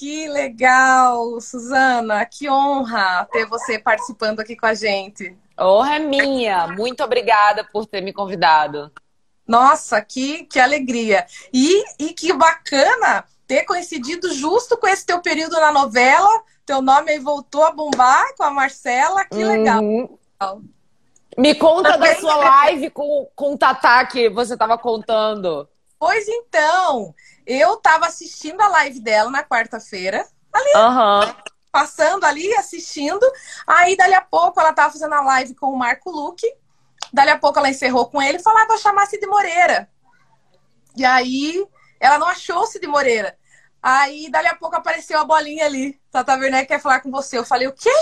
[0.00, 2.24] Que legal, Suzana.
[2.24, 5.36] Que honra ter você participando aqui com a gente.
[5.60, 6.68] Honra é minha.
[6.68, 8.90] Muito obrigada por ter me convidado.
[9.46, 11.26] Nossa, que, que alegria.
[11.52, 16.30] E, e que bacana ter coincidido justo com esse teu período na novela.
[16.64, 19.26] Teu nome aí voltou a bombar com a Marcela.
[19.26, 19.82] Que legal.
[19.82, 20.18] Uhum.
[21.36, 25.68] Me conta da sua live com, com o Tatá que você estava contando.
[25.98, 27.14] Pois então,
[27.46, 30.26] eu estava assistindo a live dela na quarta-feira.
[30.52, 31.34] Ali, uhum.
[31.70, 33.24] passando ali, assistindo.
[33.66, 36.46] Aí, dali a pouco, ela estava fazendo a live com o Marco Luque.
[37.12, 39.88] Dali a pouco, ela encerrou com ele e falou: ah, vou chamar Cid Moreira.
[40.96, 41.66] E aí,
[41.98, 43.36] ela não achou Cid Moreira.
[43.82, 46.00] Aí, dali a pouco, apareceu a bolinha ali.
[46.10, 47.38] Tata Werneck quer falar com você.
[47.38, 47.92] Eu falei: o quê?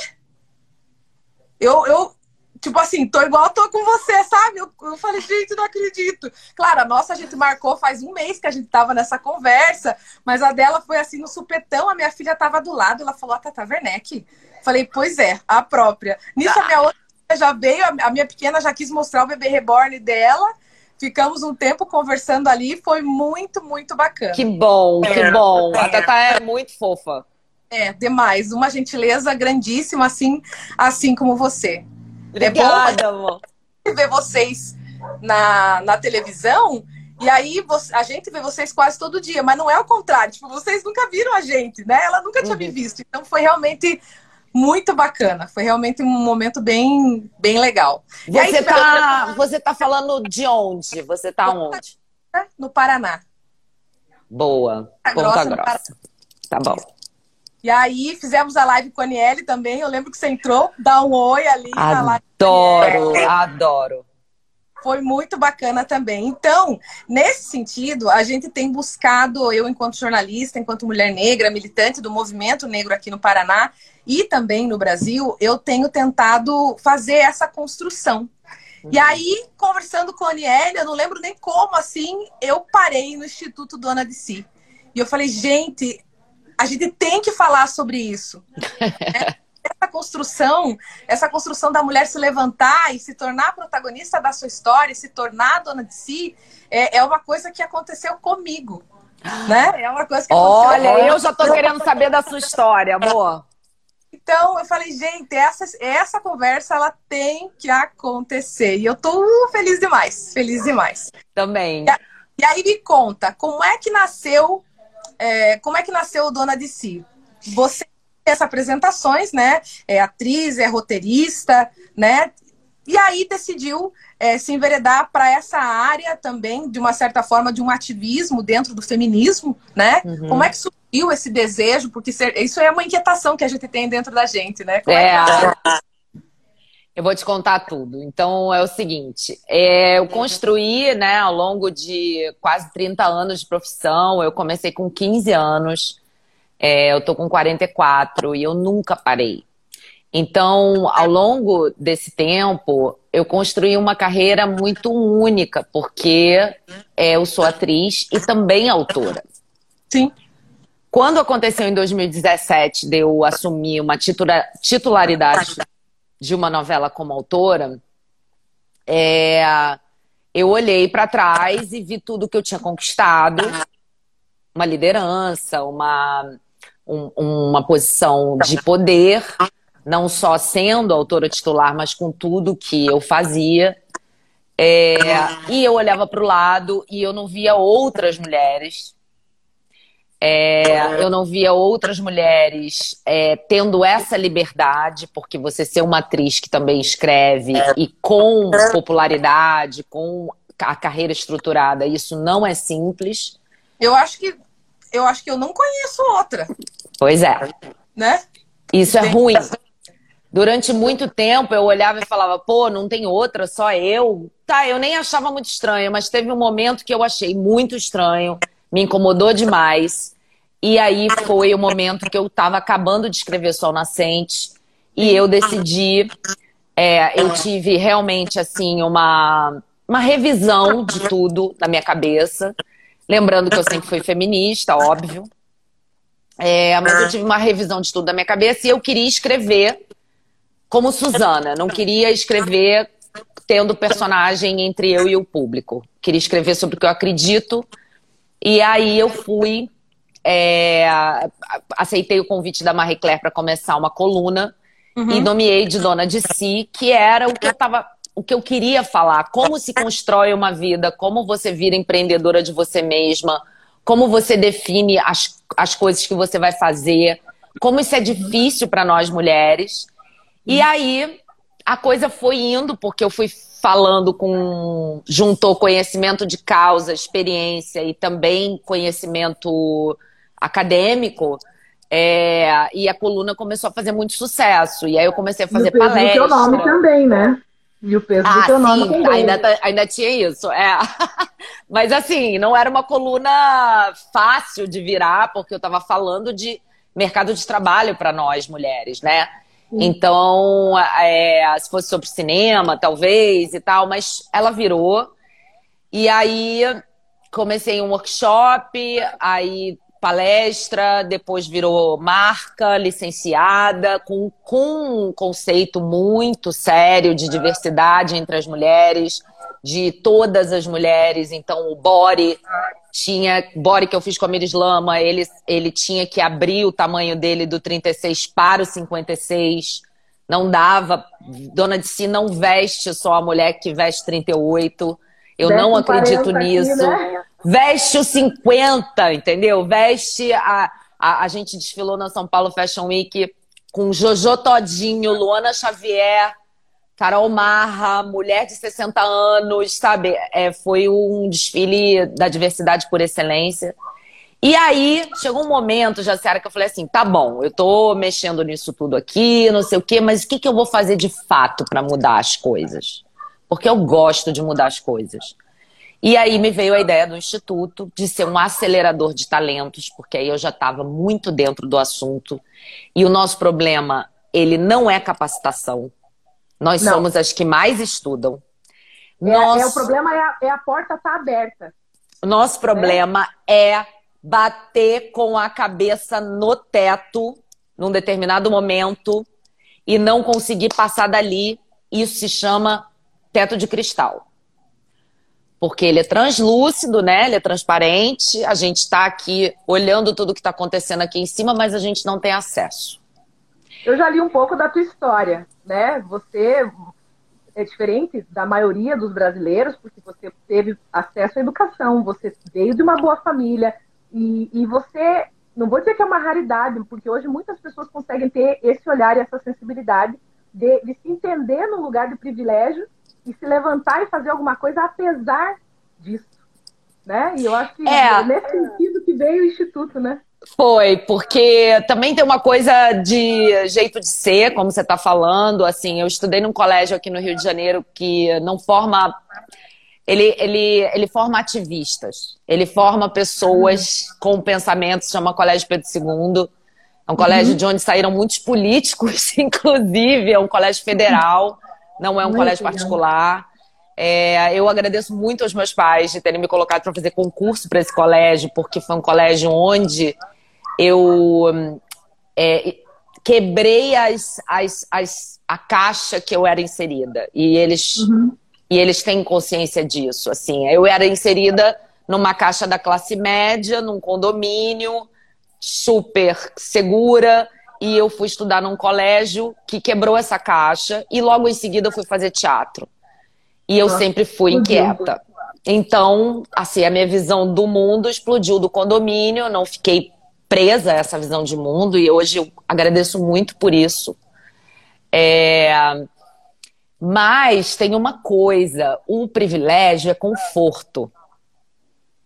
[1.60, 2.15] Eu, eu,
[2.60, 4.58] tipo assim, tô igual tô com você, sabe?
[4.58, 6.30] Eu, eu, falei, gente, não acredito.
[6.54, 9.96] Claro, a nossa a gente marcou faz um mês que a gente tava nessa conversa,
[10.24, 13.36] mas a dela foi assim no supetão, a minha filha tava do lado, ela falou,
[13.36, 14.26] a Tata Werneck.
[14.62, 16.18] Falei, pois é, a própria.
[16.37, 16.98] Nisso a minha outra
[17.37, 20.52] já veio, a minha pequena já quis mostrar o bebê reborn dela.
[20.98, 24.32] Ficamos um tempo conversando ali, foi muito, muito bacana.
[24.32, 25.30] Que bom, que é.
[25.30, 25.72] bom.
[25.76, 27.24] A Tata é muito fofa.
[27.70, 28.50] É, demais.
[28.50, 30.43] Uma gentileza grandíssima, assim,
[30.76, 31.84] assim como você.
[32.30, 33.40] Obrigada, é bom
[33.95, 34.76] ver vocês
[35.21, 36.84] na, na televisão
[37.21, 40.32] e aí a gente vê vocês quase todo dia, mas não é o contrário.
[40.32, 41.99] Tipo, vocês nunca viram a gente, né?
[42.04, 42.59] Ela nunca tinha uhum.
[42.59, 43.01] me visto.
[43.01, 44.01] Então foi realmente
[44.54, 45.49] muito bacana.
[45.49, 48.04] Foi realmente um momento bem, bem legal.
[48.26, 51.02] Você, aí, tá, você tá falando de onde?
[51.02, 51.99] Você tá onde?
[52.56, 53.21] No Paraná.
[54.30, 54.93] Boa.
[55.02, 55.45] Ponta Grossa.
[55.45, 55.96] grossa.
[56.49, 56.76] Tá bom.
[57.62, 59.80] E aí fizemos a live com a Aniele também.
[59.80, 62.24] Eu lembro que você entrou, dá um oi ali adoro, live.
[62.38, 64.06] Adoro, adoro.
[64.82, 66.28] Foi muito bacana também.
[66.28, 66.78] Então,
[67.09, 72.69] nesse sentido, a gente tem buscado, eu enquanto jornalista, enquanto mulher negra, militante do movimento
[72.69, 73.72] negro aqui no Paraná
[74.06, 78.31] e também no Brasil, eu tenho tentado fazer essa construção.
[78.84, 78.91] Uhum.
[78.93, 83.25] E aí, conversando com a Aniele, eu não lembro nem como assim, eu parei no
[83.25, 84.47] Instituto Dona de Si.
[84.94, 86.00] E eu falei, gente,
[86.59, 88.45] a gente tem que falar sobre isso.
[89.63, 94.95] essa construção, essa construção da mulher se levantar e se tornar protagonista da sua história,
[94.95, 96.37] se tornar dona de si,
[96.71, 98.83] é, é uma coisa que aconteceu comigo.
[99.49, 99.83] Né?
[99.83, 103.45] É uma coisa que Olha, eu já tô querendo saber da sua história, amor.
[104.13, 108.77] Então, eu falei, gente, essa, essa conversa ela tem que acontecer.
[108.79, 111.11] E eu tô feliz demais, feliz demais.
[111.35, 111.85] Também.
[111.85, 114.65] E, e aí me conta, como é que nasceu
[115.19, 117.05] é, como é que nasceu o Dona de Si?
[117.55, 117.87] Você
[118.27, 119.61] fez apresentações, né?
[119.87, 122.31] É atriz, é roteirista, né?
[122.87, 127.61] E aí decidiu é, se enveredar para essa área também, de uma certa forma, de
[127.61, 130.01] um ativismo dentro do feminismo, né?
[130.05, 130.28] Uhum.
[130.28, 131.91] Como é que surgiu esse desejo?
[131.91, 134.81] Porque isso é uma inquietação que a gente tem dentro da gente, né?
[134.81, 135.88] Como é, é que...
[136.98, 138.03] Eu vou te contar tudo.
[138.03, 143.47] Então é o seguinte: é, eu construí, né, ao longo de quase 30 anos de
[143.47, 146.00] profissão, eu comecei com 15 anos,
[146.59, 149.44] é, eu tô com 44 e eu nunca parei.
[150.12, 156.36] Então, ao longo desse tempo, eu construí uma carreira muito única, porque
[156.97, 159.22] é, eu sou atriz e também autora.
[159.88, 160.10] Sim.
[160.91, 165.54] Quando aconteceu em 2017 de eu assumir uma titularidade
[166.21, 167.81] de uma novela como autora,
[168.87, 169.79] é,
[170.34, 173.43] eu olhei para trás e vi tudo que eu tinha conquistado,
[174.55, 176.39] uma liderança, uma,
[176.87, 179.25] um, uma posição de poder,
[179.84, 183.77] não só sendo autora titular, mas com tudo que eu fazia.
[184.61, 184.97] É,
[185.49, 188.97] e eu olhava para o lado e eu não via outras mulheres
[190.21, 196.41] é, eu não via outras mulheres é, tendo essa liberdade, porque você ser uma atriz
[196.41, 200.28] que também escreve e com popularidade, com
[200.59, 203.39] a carreira estruturada, isso não é simples.
[203.78, 204.37] Eu acho que
[204.93, 206.49] eu acho que eu não conheço outra.
[206.99, 207.39] Pois é.
[207.95, 208.22] Né?
[208.72, 209.37] Isso é ruim.
[210.33, 214.31] Durante muito tempo eu olhava e falava, pô, não tem outra, só eu.
[214.45, 218.39] Tá, eu nem achava muito estranho, mas teve um momento que eu achei muito estranho
[218.71, 220.15] me incomodou demais.
[220.63, 224.51] E aí foi o momento que eu estava acabando de escrever Sol Nascente
[224.97, 226.10] e eu decidi,
[226.77, 232.55] é, eu tive realmente assim uma, uma revisão de tudo na minha cabeça.
[233.09, 235.25] Lembrando que eu sempre fui feminista, óbvio.
[236.37, 239.87] É, mas eu tive uma revisão de tudo na minha cabeça e eu queria escrever
[240.69, 241.54] como Suzana.
[241.57, 242.91] Não queria escrever
[243.47, 245.84] tendo personagem entre eu e o público.
[246.03, 247.65] Queria escrever sobre o que eu acredito
[248.45, 249.71] e aí eu fui
[250.30, 250.86] é,
[251.75, 254.54] aceitei o convite da Marie Claire para começar uma coluna
[254.95, 255.10] uhum.
[255.10, 258.42] e nomeei de dona de si, que era o que eu tava, o que eu
[258.42, 263.42] queria falar, como se constrói uma vida, como você vira empreendedora de você mesma,
[263.82, 267.22] como você define as, as coisas que você vai fazer,
[267.58, 269.86] como isso é difícil para nós mulheres.
[270.46, 271.22] E aí
[271.64, 273.28] a coisa foi indo, porque eu fui
[273.62, 275.02] falando com.
[275.08, 279.96] juntou conhecimento de causa, experiência e também conhecimento
[280.40, 281.38] acadêmico.
[281.90, 284.87] É, e a coluna começou a fazer muito sucesso.
[284.87, 286.17] E aí eu comecei a fazer palestras.
[286.17, 287.43] E o teu nome também, né?
[287.81, 289.06] E o peso ah, do teu nome também.
[289.06, 290.79] Ainda, tá, ainda tinha isso, é.
[291.70, 296.61] Mas assim, não era uma coluna fácil de virar, porque eu estava falando de
[296.94, 299.29] mercado de trabalho para nós mulheres, né?
[299.70, 305.12] Então, é, se fosse sobre cinema, talvez e tal, mas ela virou.
[305.93, 306.62] E aí
[307.31, 317.14] comecei um workshop, aí palestra, depois virou marca, licenciada, com, com um conceito muito sério
[317.14, 319.22] de diversidade entre as mulheres,
[319.62, 321.32] de todas as mulheres.
[321.32, 322.38] Então, o body
[322.92, 326.72] tinha, body que eu fiz com a Miris Lama, ele, ele tinha que abrir o
[326.72, 329.82] tamanho dele do 36 para o 56.
[330.28, 331.04] Não dava.
[331.54, 334.98] Dona de si não veste só a mulher que veste 38.
[335.38, 336.72] Eu veste não acredito nisso.
[336.72, 337.24] Aqui, né?
[337.44, 339.64] Veste o 50, entendeu?
[339.64, 341.25] Veste a, a.
[341.25, 343.32] A gente desfilou na São Paulo Fashion Week
[343.73, 346.35] com Jojo Todinho, Luana Xavier,
[346.96, 350.17] Carol Marra, mulher de 60 anos, sabe?
[350.32, 353.75] É, foi um desfile da diversidade por excelência.
[354.43, 358.43] E aí, chegou um momento, Jaciara, que eu falei assim: tá bom, eu tô mexendo
[358.43, 361.08] nisso tudo aqui, não sei o quê, mas o que, que eu vou fazer de
[361.08, 363.05] fato para mudar as coisas?
[363.49, 365.37] Porque eu gosto de mudar as coisas.
[366.02, 370.16] E aí me veio a ideia do Instituto de ser um acelerador de talentos, porque
[370.16, 372.40] aí eu já estava muito dentro do assunto.
[372.94, 375.90] E o nosso problema, ele não é capacitação,
[376.60, 376.94] nós Não.
[376.94, 378.42] somos as que mais estudam.
[379.20, 379.60] É, Nosso...
[379.60, 381.74] é o problema é a, é a porta estar tá aberta.
[382.24, 383.70] Nosso problema é.
[383.70, 383.86] é
[384.22, 387.36] bater com a cabeça no teto
[387.76, 389.24] num determinado momento
[389.86, 391.60] e não conseguir passar dali.
[391.90, 392.86] Isso se chama
[393.32, 394.27] teto de cristal.
[395.60, 397.26] Porque ele é translúcido, né?
[397.26, 398.44] Ele é transparente.
[398.44, 402.06] A gente está aqui olhando tudo que está acontecendo aqui em cima, mas a gente
[402.06, 403.00] não tem acesso.
[403.84, 406.00] Eu já li um pouco da tua história, né?
[406.08, 406.70] Você
[407.55, 412.82] é diferente da maioria dos brasileiros, porque você teve acesso à educação, você veio de
[412.82, 413.75] uma boa família
[414.12, 415.26] e, e você,
[415.56, 419.16] não vou dizer que é uma raridade, porque hoje muitas pessoas conseguem ter esse olhar
[419.16, 420.16] e essa sensibilidade
[420.54, 422.87] de, de se entender no lugar de privilégio
[423.28, 425.56] e se levantar e fazer alguma coisa apesar
[425.98, 426.25] disso,
[427.04, 427.34] né?
[427.36, 430.20] E eu acho que é, é nesse sentido que veio o Instituto, né?
[430.56, 435.64] Foi, porque também tem uma coisa de jeito de ser, como você está falando.
[435.64, 439.14] Assim, eu estudei num colégio aqui no Rio de Janeiro que não forma.
[440.06, 446.48] Ele, ele, ele forma ativistas, ele forma pessoas com pensamentos, chama Colégio Pedro II.
[447.06, 447.56] É um colégio uhum.
[447.56, 451.58] de onde saíram muitos políticos, inclusive, é um colégio federal,
[452.00, 453.46] não é um muito colégio particular.
[453.96, 457.80] É, eu agradeço muito aos meus pais de terem me colocado para fazer concurso para
[457.80, 460.16] esse colégio, porque foi um colégio onde
[460.78, 461.80] eu
[462.36, 462.76] é,
[463.24, 467.28] quebrei as, as, as, a caixa que eu era inserida.
[467.34, 468.32] E eles, uhum.
[468.70, 470.30] e eles têm consciência disso.
[470.30, 475.08] Assim, eu era inserida numa caixa da classe média, num condomínio
[475.61, 477.49] super segura.
[477.80, 481.04] E eu fui estudar num colégio que quebrou essa caixa.
[481.11, 482.88] E logo em seguida eu fui fazer teatro.
[483.68, 485.20] E eu sempre fui inquieta.
[485.66, 490.11] Então, assim, a minha visão do mundo explodiu do condomínio, eu não fiquei
[490.49, 494.16] presa a essa visão de mundo e hoje eu agradeço muito por isso.
[495.12, 495.73] É...
[497.00, 501.12] Mas tem uma coisa, o privilégio é conforto.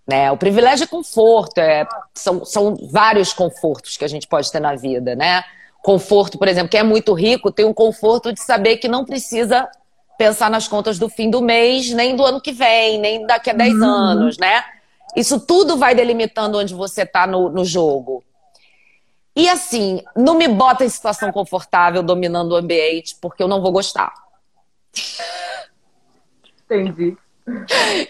[0.07, 0.31] Né?
[0.33, 1.87] O privilégio é conforto, é...
[2.15, 5.45] São, são vários confortos que a gente pode ter na vida, né?
[5.83, 9.69] Conforto, por exemplo, quem é muito rico tem o conforto de saber que não precisa
[10.17, 13.53] pensar nas contas do fim do mês, nem do ano que vem, nem daqui a
[13.53, 13.85] 10 uhum.
[13.85, 14.63] anos, né?
[15.17, 18.23] Isso tudo vai delimitando onde você está no, no jogo.
[19.35, 23.73] E assim, não me bota em situação confortável dominando o ambiente, porque eu não vou
[23.73, 24.13] gostar.
[26.65, 27.17] Entendi.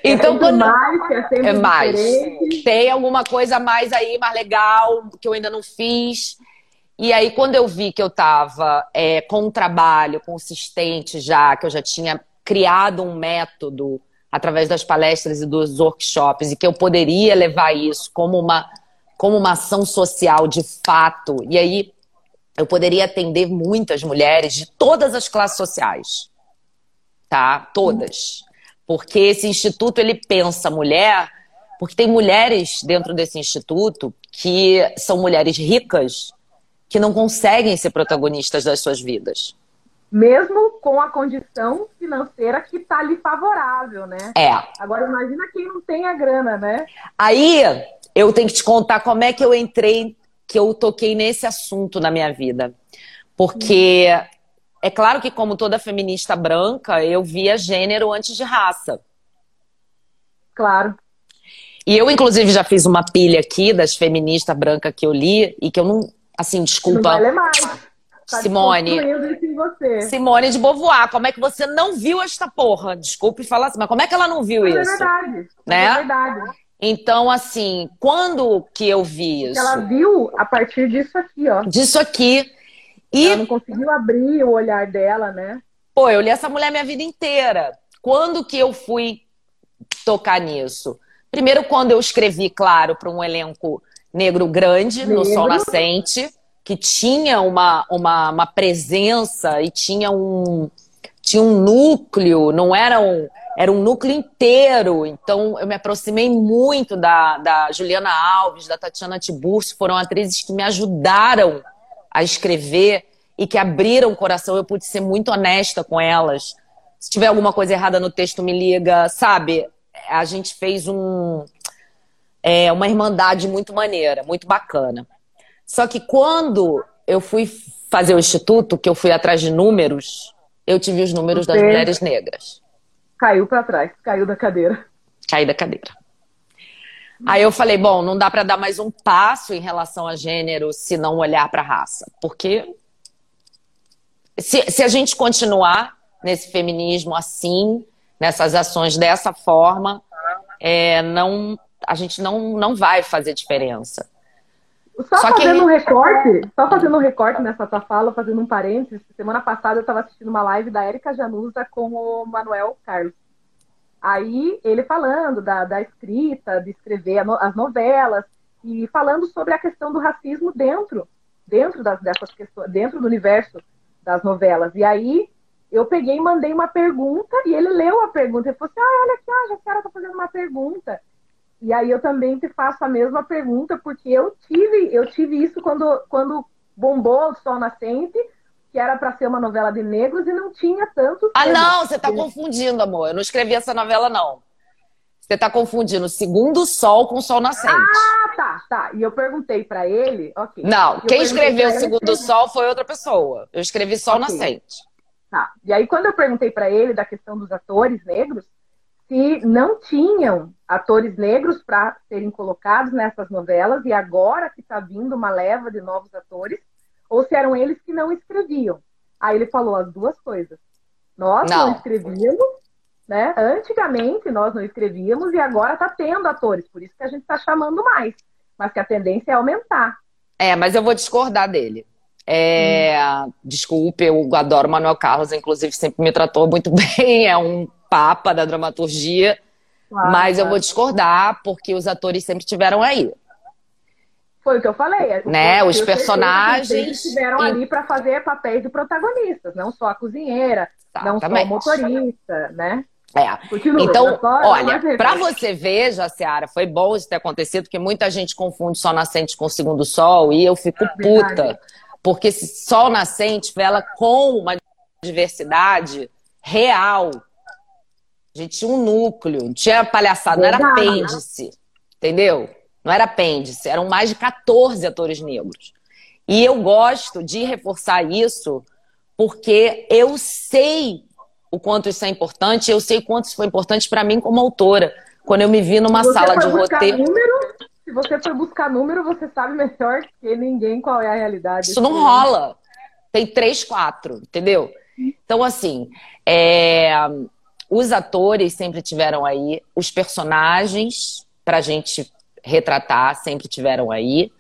[0.04, 0.58] Então, é quando...
[0.58, 1.96] mais, é, é mais.
[1.96, 2.62] Diferente.
[2.62, 6.36] Tem alguma coisa mais aí, mais legal, que eu ainda não fiz.
[6.98, 11.66] E aí, quando eu vi que eu estava é, com um trabalho consistente já, que
[11.66, 16.72] eu já tinha criado um método através das palestras e dos workshops, e que eu
[16.72, 18.68] poderia levar isso como uma
[19.18, 21.36] como uma ação social de fato.
[21.48, 21.92] E aí
[22.56, 26.28] eu poderia atender muitas mulheres de todas as classes sociais.
[27.28, 27.70] Tá?
[27.72, 28.44] Todas.
[28.92, 31.30] Porque esse instituto ele pensa mulher,
[31.78, 36.30] porque tem mulheres dentro desse instituto que são mulheres ricas
[36.90, 39.56] que não conseguem ser protagonistas das suas vidas.
[40.10, 44.34] Mesmo com a condição financeira que está ali favorável, né?
[44.36, 44.50] É.
[44.78, 46.84] Agora imagina quem não tem a grana, né?
[47.16, 47.62] Aí
[48.14, 50.14] eu tenho que te contar como é que eu entrei,
[50.46, 52.74] que eu toquei nesse assunto na minha vida.
[53.34, 54.06] Porque
[54.82, 59.00] é claro que, como toda feminista branca, eu via gênero antes de raça.
[60.52, 60.96] Claro.
[61.86, 65.70] E eu, inclusive, já fiz uma pilha aqui das feministas brancas que eu li e
[65.70, 66.00] que eu não.
[66.36, 67.20] Assim, desculpa.
[67.20, 67.60] Não mais.
[67.60, 67.78] Tá
[68.42, 68.98] Simone.
[70.08, 72.96] Simone de Beauvoir, como é que você não viu esta porra?
[72.96, 74.90] Desculpe falar assim, mas como é que ela não viu mas isso?
[74.90, 75.48] É verdade.
[75.66, 75.84] Né?
[75.84, 76.50] É verdade.
[76.80, 79.60] Então, assim, quando que eu vi isso?
[79.60, 81.62] Ela viu a partir disso aqui, ó.
[81.62, 82.50] Disso aqui.
[83.12, 83.26] E...
[83.26, 85.60] Ela não conseguiu abrir o olhar dela, né?
[85.94, 87.76] Pô, eu li essa mulher minha vida inteira.
[88.00, 89.20] Quando que eu fui
[90.04, 90.98] tocar nisso?
[91.30, 95.16] Primeiro, quando eu escrevi, claro, para um elenco negro grande negro.
[95.16, 96.32] no Sol Nascente,
[96.64, 100.70] que tinha uma, uma, uma, presença e tinha um,
[101.20, 105.06] tinha um núcleo, não era um, era um núcleo inteiro.
[105.06, 110.52] Então, eu me aproximei muito da, da Juliana Alves, da Tatiana Tiburcio, foram atrizes que
[110.52, 111.62] me ajudaram
[112.12, 113.04] a escrever
[113.38, 114.56] e que abriram o coração.
[114.56, 116.54] Eu pude ser muito honesta com elas.
[116.98, 119.66] Se tiver alguma coisa errada no texto, me liga, sabe?
[120.08, 121.44] a gente fez um,
[122.42, 125.06] é, uma irmandade muito maneira, muito bacana.
[125.64, 127.50] Só que quando eu fui
[127.90, 130.34] fazer o instituto, que eu fui atrás de números,
[130.66, 132.62] eu tive os números Você das mulheres negras.
[133.18, 134.84] Caiu para trás, caiu da cadeira.
[135.28, 135.92] Caí da cadeira.
[137.26, 140.72] Aí eu falei, bom, não dá para dar mais um passo em relação a gênero
[140.72, 142.74] se não olhar para raça, porque
[144.38, 147.84] se, se a gente continuar nesse feminismo assim,
[148.18, 150.02] nessas ações dessa forma,
[150.60, 154.08] é, não, a gente não, não vai fazer diferença.
[155.08, 155.64] Só, só fazendo que...
[155.64, 159.80] um recorte, só fazendo um recorte nessa tua fala, fazendo um parênteses, semana passada eu
[159.80, 163.14] estava assistindo uma live da Érica Januza com o Manuel Carlos.
[164.02, 168.24] Aí ele falando da, da escrita, de escrever as novelas,
[168.64, 171.08] e falando sobre a questão do racismo dentro,
[171.46, 173.58] dentro das, dessas questões, dentro do universo
[174.02, 174.74] das novelas.
[174.74, 175.28] E aí
[175.70, 178.48] eu peguei e mandei uma pergunta e ele leu a pergunta.
[178.48, 181.00] Ele falou assim: ah, olha aqui, a Jaciara está fazendo uma pergunta.
[181.60, 185.62] E aí eu também te faço a mesma pergunta, porque eu tive, eu tive isso
[185.62, 186.44] quando, quando
[186.76, 188.18] bombou o Sol Nascente,
[188.72, 191.30] que era para ser uma novela de negros e não tinha tanto.
[191.34, 193.08] Ah, não, você está confundindo, amor.
[193.08, 194.42] Eu não escrevi essa novela, não.
[195.20, 197.74] Você está confundindo Segundo Sol com Sol Nascente.
[197.74, 198.90] Ah, tá, tá.
[198.94, 200.64] E eu perguntei para ele, ok.
[200.64, 203.46] Não, quem escreveu Segundo Sol foi outra pessoa.
[203.52, 204.26] Eu escrevi Sol okay.
[204.26, 204.76] Nascente.
[205.30, 205.52] Tá.
[205.64, 208.44] E aí, quando eu perguntei para ele da questão dos atores negros,
[209.06, 215.14] se não tinham atores negros para serem colocados nessas novelas, e agora que está vindo
[215.14, 216.58] uma leva de novos atores,
[217.12, 218.78] ou se eram eles que não escreviam.
[219.20, 220.58] Aí ele falou as duas coisas.
[221.16, 222.46] Nós não, não escrevíamos,
[223.06, 223.34] né?
[223.36, 227.36] Antigamente nós não escrevíamos e agora está tendo atores, por isso que a gente está
[227.36, 228.14] chamando mais.
[228.56, 229.98] Mas que a tendência é aumentar.
[230.38, 231.86] É, mas eu vou discordar dele.
[232.26, 233.32] É, hum.
[233.44, 238.46] Desculpe, eu adoro Manuel Carlos, inclusive sempre me tratou muito bem, é um papa da
[238.46, 239.38] dramaturgia,
[239.90, 243.12] claro, mas eu vou discordar porque os atores sempre tiveram aí.
[244.42, 245.22] Foi o que eu falei.
[245.24, 245.62] Né?
[245.62, 247.04] Os personagens.
[247.04, 247.48] Estiveram e...
[247.48, 251.48] ali para fazer papéis de protagonistas, não só a cozinheira, Exatamente.
[251.48, 252.84] não só o motorista, né?
[253.14, 253.36] É.
[253.48, 258.34] Continua, então, olha, para você ver, Jaciara, foi bom isso ter acontecido, porque muita gente
[258.34, 261.60] confunde Sol Nascente com Segundo Sol, e eu fico é puta,
[262.02, 264.56] porque esse sol nascente vela com uma
[265.02, 266.10] diversidade
[266.42, 267.10] real.
[268.34, 271.50] A gente tinha um núcleo, não tinha palhaçada, não era apêndice,
[271.98, 272.48] entendeu?
[272.84, 275.72] Não era apêndice, eram mais de 14 atores negros.
[276.26, 278.64] E eu gosto de reforçar isso
[279.16, 281.04] porque eu sei
[281.50, 284.40] o quanto isso é importante, eu sei o quanto isso foi importante para mim como
[284.40, 284.92] autora.
[285.24, 286.98] Quando eu me vi numa sala de roteiro.
[286.98, 291.70] Número, se você for buscar número, você sabe melhor que ninguém qual é a realidade.
[291.70, 292.56] Isso não rola.
[293.12, 294.72] Tem três, quatro, entendeu?
[294.98, 295.90] Então, assim,
[296.26, 296.92] é...
[297.68, 302.10] os atores sempre tiveram aí, os personagens, pra gente
[302.42, 304.32] retratar, sempre tiveram aí.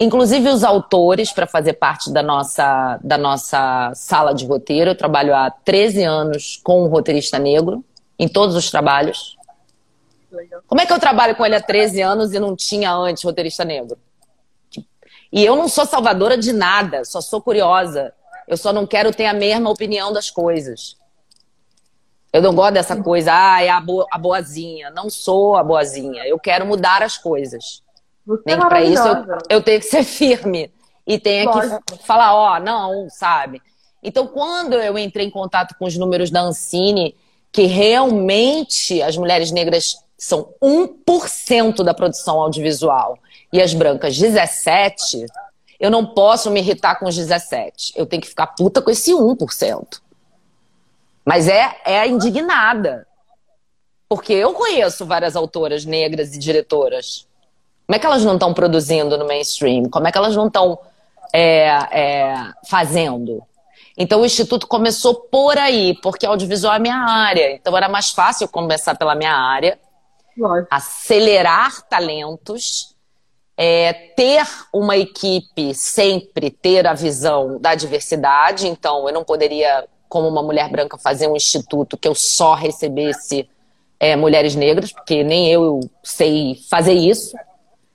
[0.00, 4.90] Inclusive os autores, para fazer parte da nossa, da nossa sala de roteiro.
[4.90, 7.84] Eu trabalho há 13 anos com um roteirista negro,
[8.18, 9.36] em todos os trabalhos.
[10.66, 13.64] Como é que eu trabalho com ele há 13 anos e não tinha antes roteirista
[13.64, 13.98] negro?
[15.32, 18.12] E eu não sou salvadora de nada, só sou curiosa.
[18.46, 20.96] Eu só não quero ter a mesma opinião das coisas.
[22.32, 24.90] Eu não gosto dessa coisa, ah, é a, bo a boazinha.
[24.90, 26.26] Não sou a boazinha.
[26.26, 27.82] Eu quero mudar as coisas.
[28.26, 30.70] Você Nem é para isso eu, eu, tenho que ser firme.
[31.06, 33.62] E tenho que falar, ó, oh, não, sabe?
[34.02, 37.16] Então, quando eu entrei em contato com os números da Ancine,
[37.50, 43.18] que realmente as mulheres negras são 1% da produção audiovisual
[43.50, 45.24] e as brancas 17%,
[45.80, 47.92] eu não posso me irritar com os 17%.
[47.96, 50.00] Eu tenho que ficar puta com esse 1%.
[51.28, 53.06] Mas é, é indignada.
[54.08, 57.28] Porque eu conheço várias autoras negras e diretoras.
[57.86, 59.90] Como é que elas não estão produzindo no mainstream?
[59.90, 60.78] Como é que elas não estão
[61.30, 62.34] é, é,
[62.66, 63.42] fazendo?
[63.94, 67.52] Então o Instituto começou por aí, porque audiovisual é minha área.
[67.52, 69.78] Então era mais fácil começar pela minha área,
[70.34, 70.68] Lógico.
[70.70, 72.96] acelerar talentos,
[73.54, 78.66] é, ter uma equipe, sempre ter a visão da diversidade.
[78.66, 83.48] Então eu não poderia como uma mulher branca, fazer um instituto que eu só recebesse
[84.00, 87.36] é, mulheres negras, porque nem eu sei fazer isso.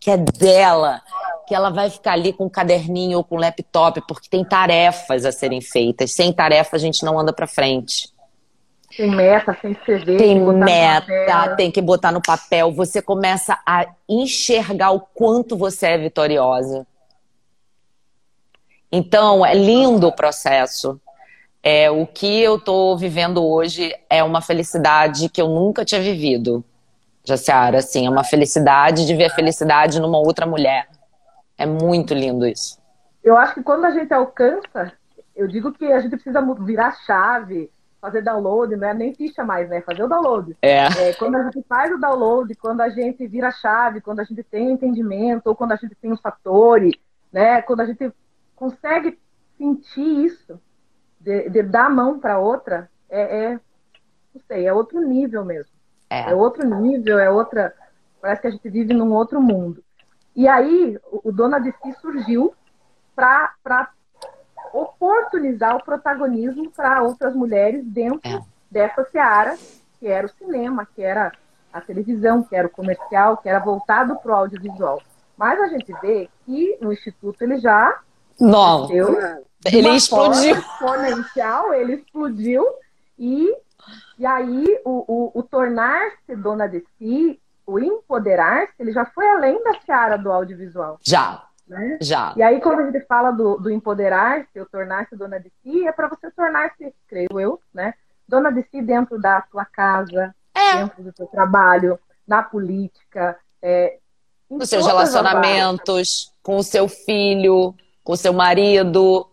[0.00, 1.00] que é dela,
[1.46, 5.24] que ela vai ficar ali com um caderninho ou com um laptop, porque tem tarefas
[5.24, 6.12] a serem feitas.
[6.12, 8.12] Sem tarefa a gente não anda para frente.
[8.96, 10.16] Tem meta, tem CV.
[10.16, 12.72] Tem meta, tem que botar no papel.
[12.72, 16.86] Você começa a enxergar o quanto você é vitoriosa.
[18.90, 20.98] Então, é lindo o processo.
[21.70, 26.64] É, o que eu estou vivendo hoje é uma felicidade que eu nunca tinha vivido,
[27.22, 27.80] Jaciara.
[27.80, 30.88] Assim, é uma felicidade de ver a felicidade numa outra mulher.
[31.58, 32.78] É muito lindo isso.
[33.22, 34.92] Eu acho que quando a gente alcança,
[35.36, 39.68] eu digo que a gente precisa virar chave, fazer download, não é nem ficha mais,
[39.68, 39.82] né?
[39.82, 40.56] Fazer o download.
[40.62, 40.86] É.
[40.86, 44.42] É, quando a gente faz o download, quando a gente vira chave, quando a gente
[44.42, 46.94] tem entendimento, ou quando a gente tem os fatores,
[47.30, 47.60] né?
[47.60, 48.10] Quando a gente
[48.56, 49.18] consegue
[49.58, 50.58] sentir isso,
[51.28, 53.60] de, de dar a mão para outra, é, é
[54.46, 55.70] sei, é outro nível mesmo.
[56.08, 56.30] É.
[56.30, 57.74] é outro nível, é outra.
[58.18, 59.84] Parece que a gente vive num outro mundo.
[60.34, 62.54] E aí, o, o Dona de Si surgiu
[63.14, 63.90] para
[64.72, 68.40] oportunizar o protagonismo para outras mulheres dentro é.
[68.70, 69.54] dessa seara,
[70.00, 71.30] que era o cinema, que era
[71.70, 75.02] a televisão, que era o comercial, que era voltado para o audiovisual.
[75.36, 78.00] Mas a gente vê que no Instituto ele já.
[78.40, 78.86] Não.
[79.64, 80.56] Ele explodiu.
[80.56, 82.64] Exponencial, ele explodiu.
[83.18, 83.52] E,
[84.18, 89.62] e aí o, o, o tornar-se dona de si, o empoderar-se, ele já foi além
[89.62, 90.98] da seara do audiovisual.
[91.02, 91.44] Já.
[91.66, 91.98] Né?
[92.00, 92.32] Já.
[92.36, 95.92] E aí, quando a gente fala do, do empoderar-se, o tornar-se dona de si, é
[95.92, 97.92] para você tornar-se, creio eu, né?
[98.26, 100.76] Dona de si dentro da sua casa, é.
[100.76, 103.98] dentro do seu trabalho, na política, é,
[104.50, 109.28] nos seus relacionamentos, com o seu filho, com o seu marido,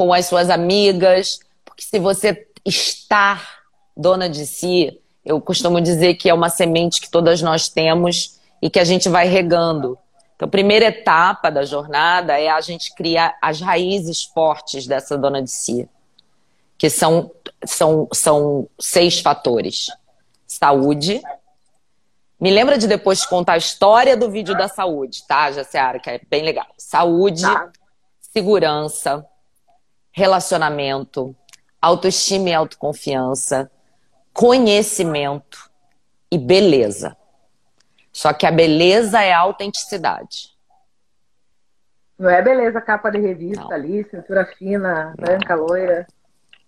[0.00, 1.40] com as suas amigas.
[1.62, 3.60] Porque se você estar
[3.94, 8.70] dona de si, eu costumo dizer que é uma semente que todas nós temos e
[8.70, 9.98] que a gente vai regando.
[10.34, 15.42] Então, a primeira etapa da jornada é a gente criar as raízes fortes dessa dona
[15.42, 15.86] de si,
[16.78, 17.30] que são,
[17.66, 19.88] são, são seis fatores:
[20.46, 21.20] saúde,
[22.40, 25.98] me lembra de depois contar a história do vídeo da saúde, tá, Jaciara?
[25.98, 26.68] Que é bem legal.
[26.78, 27.70] Saúde, tá.
[28.32, 29.26] segurança,
[30.12, 31.34] relacionamento,
[31.80, 33.70] autoestima e autoconfiança,
[34.32, 35.70] conhecimento
[36.30, 37.16] e beleza.
[38.12, 40.50] Só que a beleza é a autenticidade.
[42.18, 43.72] Não é beleza capa de revista Não.
[43.72, 46.06] ali, cintura fina, branca, loira.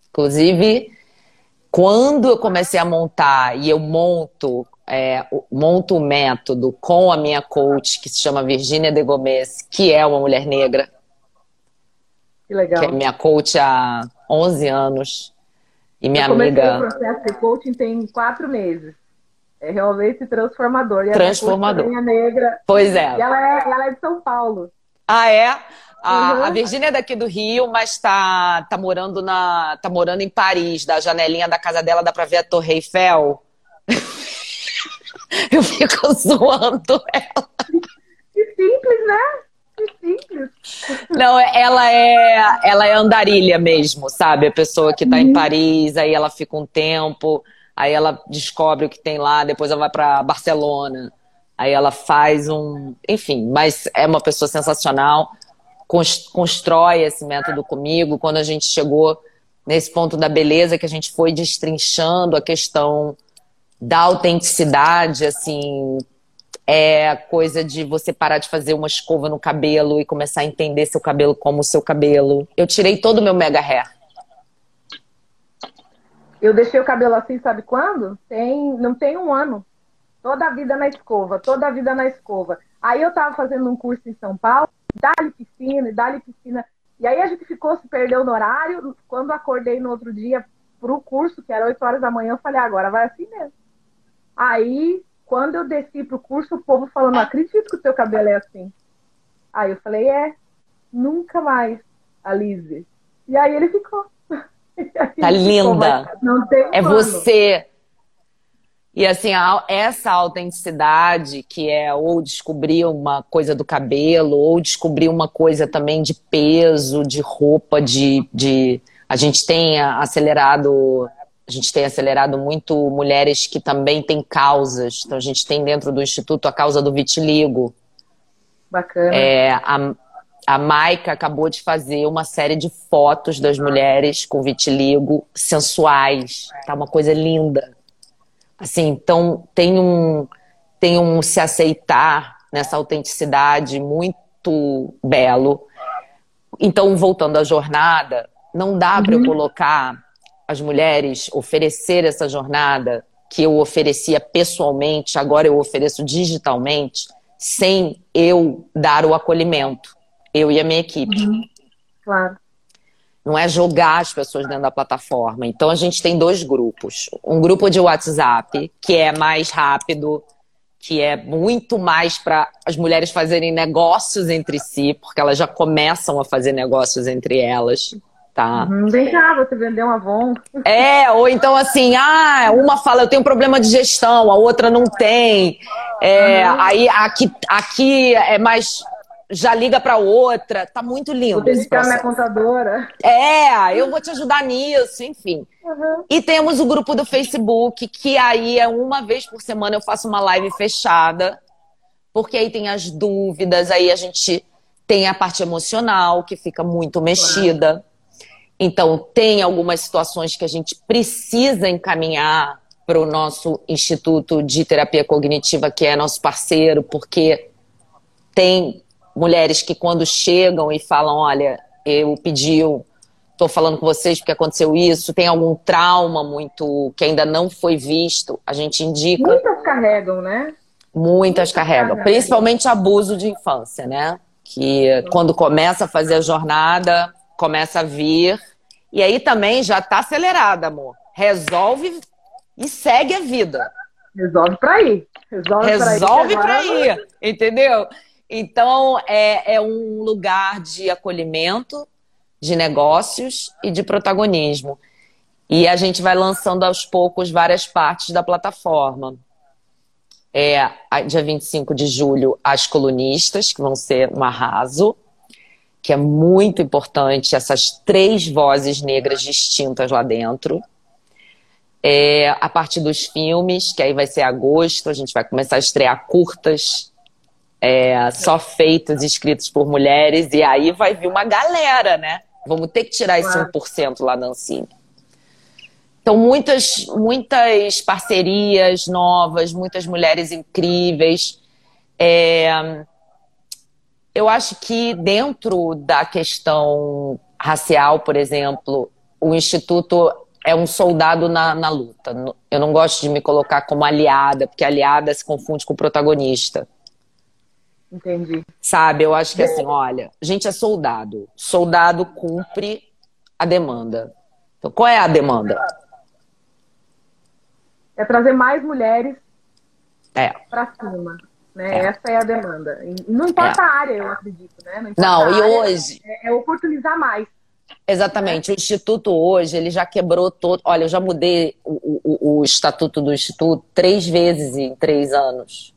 [0.08, 0.96] Inclusive,
[1.70, 7.40] quando eu comecei a montar e eu monto é, monto um método com a minha
[7.40, 10.90] coach, que se chama Virginia de Gomes, que é uma mulher negra.
[12.52, 12.80] Que legal.
[12.80, 15.34] Que é minha coach há 11 anos.
[16.02, 16.76] E minha eu amiga.
[16.76, 18.94] O processo de coaching tem quatro meses.
[19.58, 21.06] É realmente transformador.
[21.06, 21.86] E transformador.
[21.86, 22.60] A é negra.
[22.66, 23.16] Pois é.
[23.16, 24.70] E ela é, ela é de São Paulo.
[25.08, 25.58] Ah, é?
[26.02, 26.44] A, uhum.
[26.44, 30.84] a Virgínia é daqui do Rio, mas tá, tá morando na tá morando em Paris.
[30.84, 33.42] Da janelinha da casa dela dá pra ver a Torre Eiffel.
[35.50, 37.48] Eu fico zoando ela.
[38.34, 39.42] Que simples, né?
[41.10, 44.46] Não, ela é, ela é andarilha mesmo, sabe?
[44.46, 45.32] A pessoa que tá em uhum.
[45.32, 47.42] Paris, aí ela fica um tempo,
[47.76, 51.12] aí ela descobre o que tem lá, depois ela vai para Barcelona.
[51.56, 52.94] Aí ela faz um.
[53.08, 55.30] Enfim, mas é uma pessoa sensacional.
[55.86, 58.18] Constrói esse método comigo.
[58.18, 59.22] Quando a gente chegou
[59.66, 63.16] nesse ponto da beleza, que a gente foi destrinchando a questão
[63.80, 65.98] da autenticidade, assim,
[66.66, 70.86] é coisa de você parar de fazer uma escova no cabelo e começar a entender
[70.86, 72.46] seu cabelo como o seu cabelo.
[72.56, 73.90] Eu tirei todo o meu mega hair.
[76.40, 78.18] Eu deixei o cabelo assim, sabe quando?
[78.28, 79.64] Tem, não tem um ano.
[80.22, 82.58] Toda a vida na escova, toda a vida na escova.
[82.80, 86.64] Aí eu tava fazendo um curso em São Paulo, dá-lhe piscina, dá-lhe piscina.
[86.98, 88.96] E aí a gente ficou, se perdeu no horário.
[89.08, 90.44] Quando acordei no outro dia
[90.80, 93.52] pro curso, que era 8 horas da manhã, eu falei, agora vai assim mesmo.
[94.36, 98.28] Aí, quando eu desci pro curso, o povo falou, não acredito que o seu cabelo
[98.28, 98.70] é assim.
[99.50, 100.34] Aí eu falei, é,
[100.92, 101.78] nunca mais,
[102.22, 102.86] Alize.
[103.26, 104.04] E aí ele ficou.
[105.18, 106.10] Tá linda.
[106.20, 106.94] Ficou, é pano.
[106.94, 107.66] você.
[108.94, 109.30] E assim,
[109.68, 116.02] essa autenticidade, que é ou descobrir uma coisa do cabelo, ou descobrir uma coisa também
[116.02, 118.28] de peso, de roupa, de.
[118.34, 118.82] de...
[119.08, 121.08] A gente tem acelerado
[121.48, 125.02] a gente tem acelerado muito mulheres que também têm causas.
[125.04, 127.74] Então, a gente tem dentro do Instituto a causa do vitiligo.
[128.70, 129.14] Bacana.
[129.14, 129.94] É, a,
[130.46, 136.48] a Maica acabou de fazer uma série de fotos das mulheres com vitiligo sensuais.
[136.66, 137.76] Tá uma coisa linda.
[138.58, 140.26] Assim, então tem um,
[140.78, 145.66] tem um se aceitar nessa autenticidade muito belo.
[146.60, 149.02] Então, voltando à jornada, não dá uhum.
[149.02, 150.01] para eu colocar
[150.52, 158.68] as mulheres, oferecer essa jornada que eu oferecia pessoalmente, agora eu ofereço digitalmente, sem eu
[158.74, 159.96] dar o acolhimento,
[160.32, 161.16] eu e a minha equipe.
[161.16, 161.42] Uhum.
[162.04, 162.36] Claro.
[163.24, 165.46] Não é jogar as pessoas dentro da plataforma.
[165.46, 167.08] Então a gente tem dois grupos.
[167.24, 170.22] Um grupo de WhatsApp, que é mais rápido,
[170.78, 176.20] que é muito mais para as mulheres fazerem negócios entre si, porque elas já começam
[176.20, 177.94] a fazer negócios entre elas.
[178.34, 178.66] Tá.
[178.88, 180.32] Vem cá, você vendeu uma Avon.
[180.64, 184.84] É, ou então assim, ah, uma fala, eu tenho problema de gestão, a outra não
[184.84, 185.58] tem.
[186.00, 186.60] É, uhum.
[186.60, 188.82] Aí aqui, aqui é mais
[189.32, 190.66] já liga para outra.
[190.66, 191.36] Tá muito lindo.
[191.36, 192.88] Vou dedicar minha contadora.
[193.02, 195.46] É, eu vou te ajudar nisso, enfim.
[195.64, 196.04] Uhum.
[196.08, 200.06] E temos o grupo do Facebook, que aí é uma vez por semana eu faço
[200.06, 201.38] uma live fechada,
[202.12, 204.44] porque aí tem as dúvidas, aí a gente
[204.86, 207.82] tem a parte emocional, que fica muito mexida.
[208.64, 215.02] Então, tem algumas situações que a gente precisa encaminhar para o nosso Instituto de Terapia
[215.02, 217.50] Cognitiva, que é nosso parceiro, porque
[218.32, 218.80] tem
[219.16, 222.60] mulheres que quando chegam e falam, olha, eu pedi,
[223.32, 227.76] estou falando com vocês porque aconteceu isso, tem algum trauma muito que ainda não foi
[227.76, 229.26] visto, a gente indica.
[229.26, 230.54] Muitas carregam, né?
[230.94, 234.20] Muitas, Muitas carregam, carregam, principalmente abuso de infância, né?
[234.44, 238.38] Que quando começa a fazer a jornada, começa a vir,
[238.92, 240.94] e aí também já está acelerada, amor.
[241.14, 242.00] Resolve
[242.56, 243.72] e segue a vida.
[244.14, 245.08] Resolve para ir.
[245.30, 247.88] Resolve, Resolve para ir, ir, entendeu?
[248.28, 251.88] Então, é, é um lugar de acolhimento,
[252.40, 254.78] de negócios e de protagonismo.
[255.48, 259.14] E a gente vai lançando aos poucos várias partes da plataforma.
[260.32, 260.70] É,
[261.06, 264.96] dia 25 de julho, as colunistas, que vão ser um arraso,
[265.82, 270.62] que é muito importante, essas três vozes negras distintas lá dentro.
[271.82, 275.58] É, a partir dos filmes, que aí vai ser agosto, a gente vai começar a
[275.58, 276.92] estrear curtas
[277.60, 282.20] é, só feitos, escritos por mulheres, e aí vai vir uma galera, né?
[282.46, 284.68] Vamos ter que tirar esse 1% lá da Ancine.
[286.00, 291.40] Então, muitas, muitas parcerias novas, muitas mulheres incríveis.
[291.96, 292.84] É,
[294.14, 300.12] eu acho que dentro da questão racial, por exemplo, o Instituto
[300.44, 302.14] é um soldado na, na luta.
[302.50, 306.68] Eu não gosto de me colocar como aliada, porque aliada se confunde com protagonista.
[307.90, 308.44] Entendi.
[308.60, 309.04] Sabe?
[309.04, 311.28] Eu acho que assim, olha, a gente é soldado.
[311.36, 312.82] Soldado cumpre
[313.38, 314.14] a demanda.
[314.58, 315.60] Então, qual é a demanda?
[317.96, 319.16] É trazer mais mulheres
[320.14, 320.30] é.
[320.48, 321.18] para cima.
[321.54, 321.78] Né?
[321.78, 321.86] É.
[321.86, 322.78] Essa é a demanda.
[323.06, 323.64] Não importa é.
[323.64, 324.92] a área, eu acredito, né?
[324.96, 326.00] Não, não e hoje.
[326.04, 327.26] É, é, oportunizar mais.
[327.86, 328.50] Exatamente.
[328.50, 330.60] O Instituto hoje, ele já quebrou todo.
[330.64, 335.74] Olha, eu já mudei o, o, o estatuto do Instituto três vezes em três anos.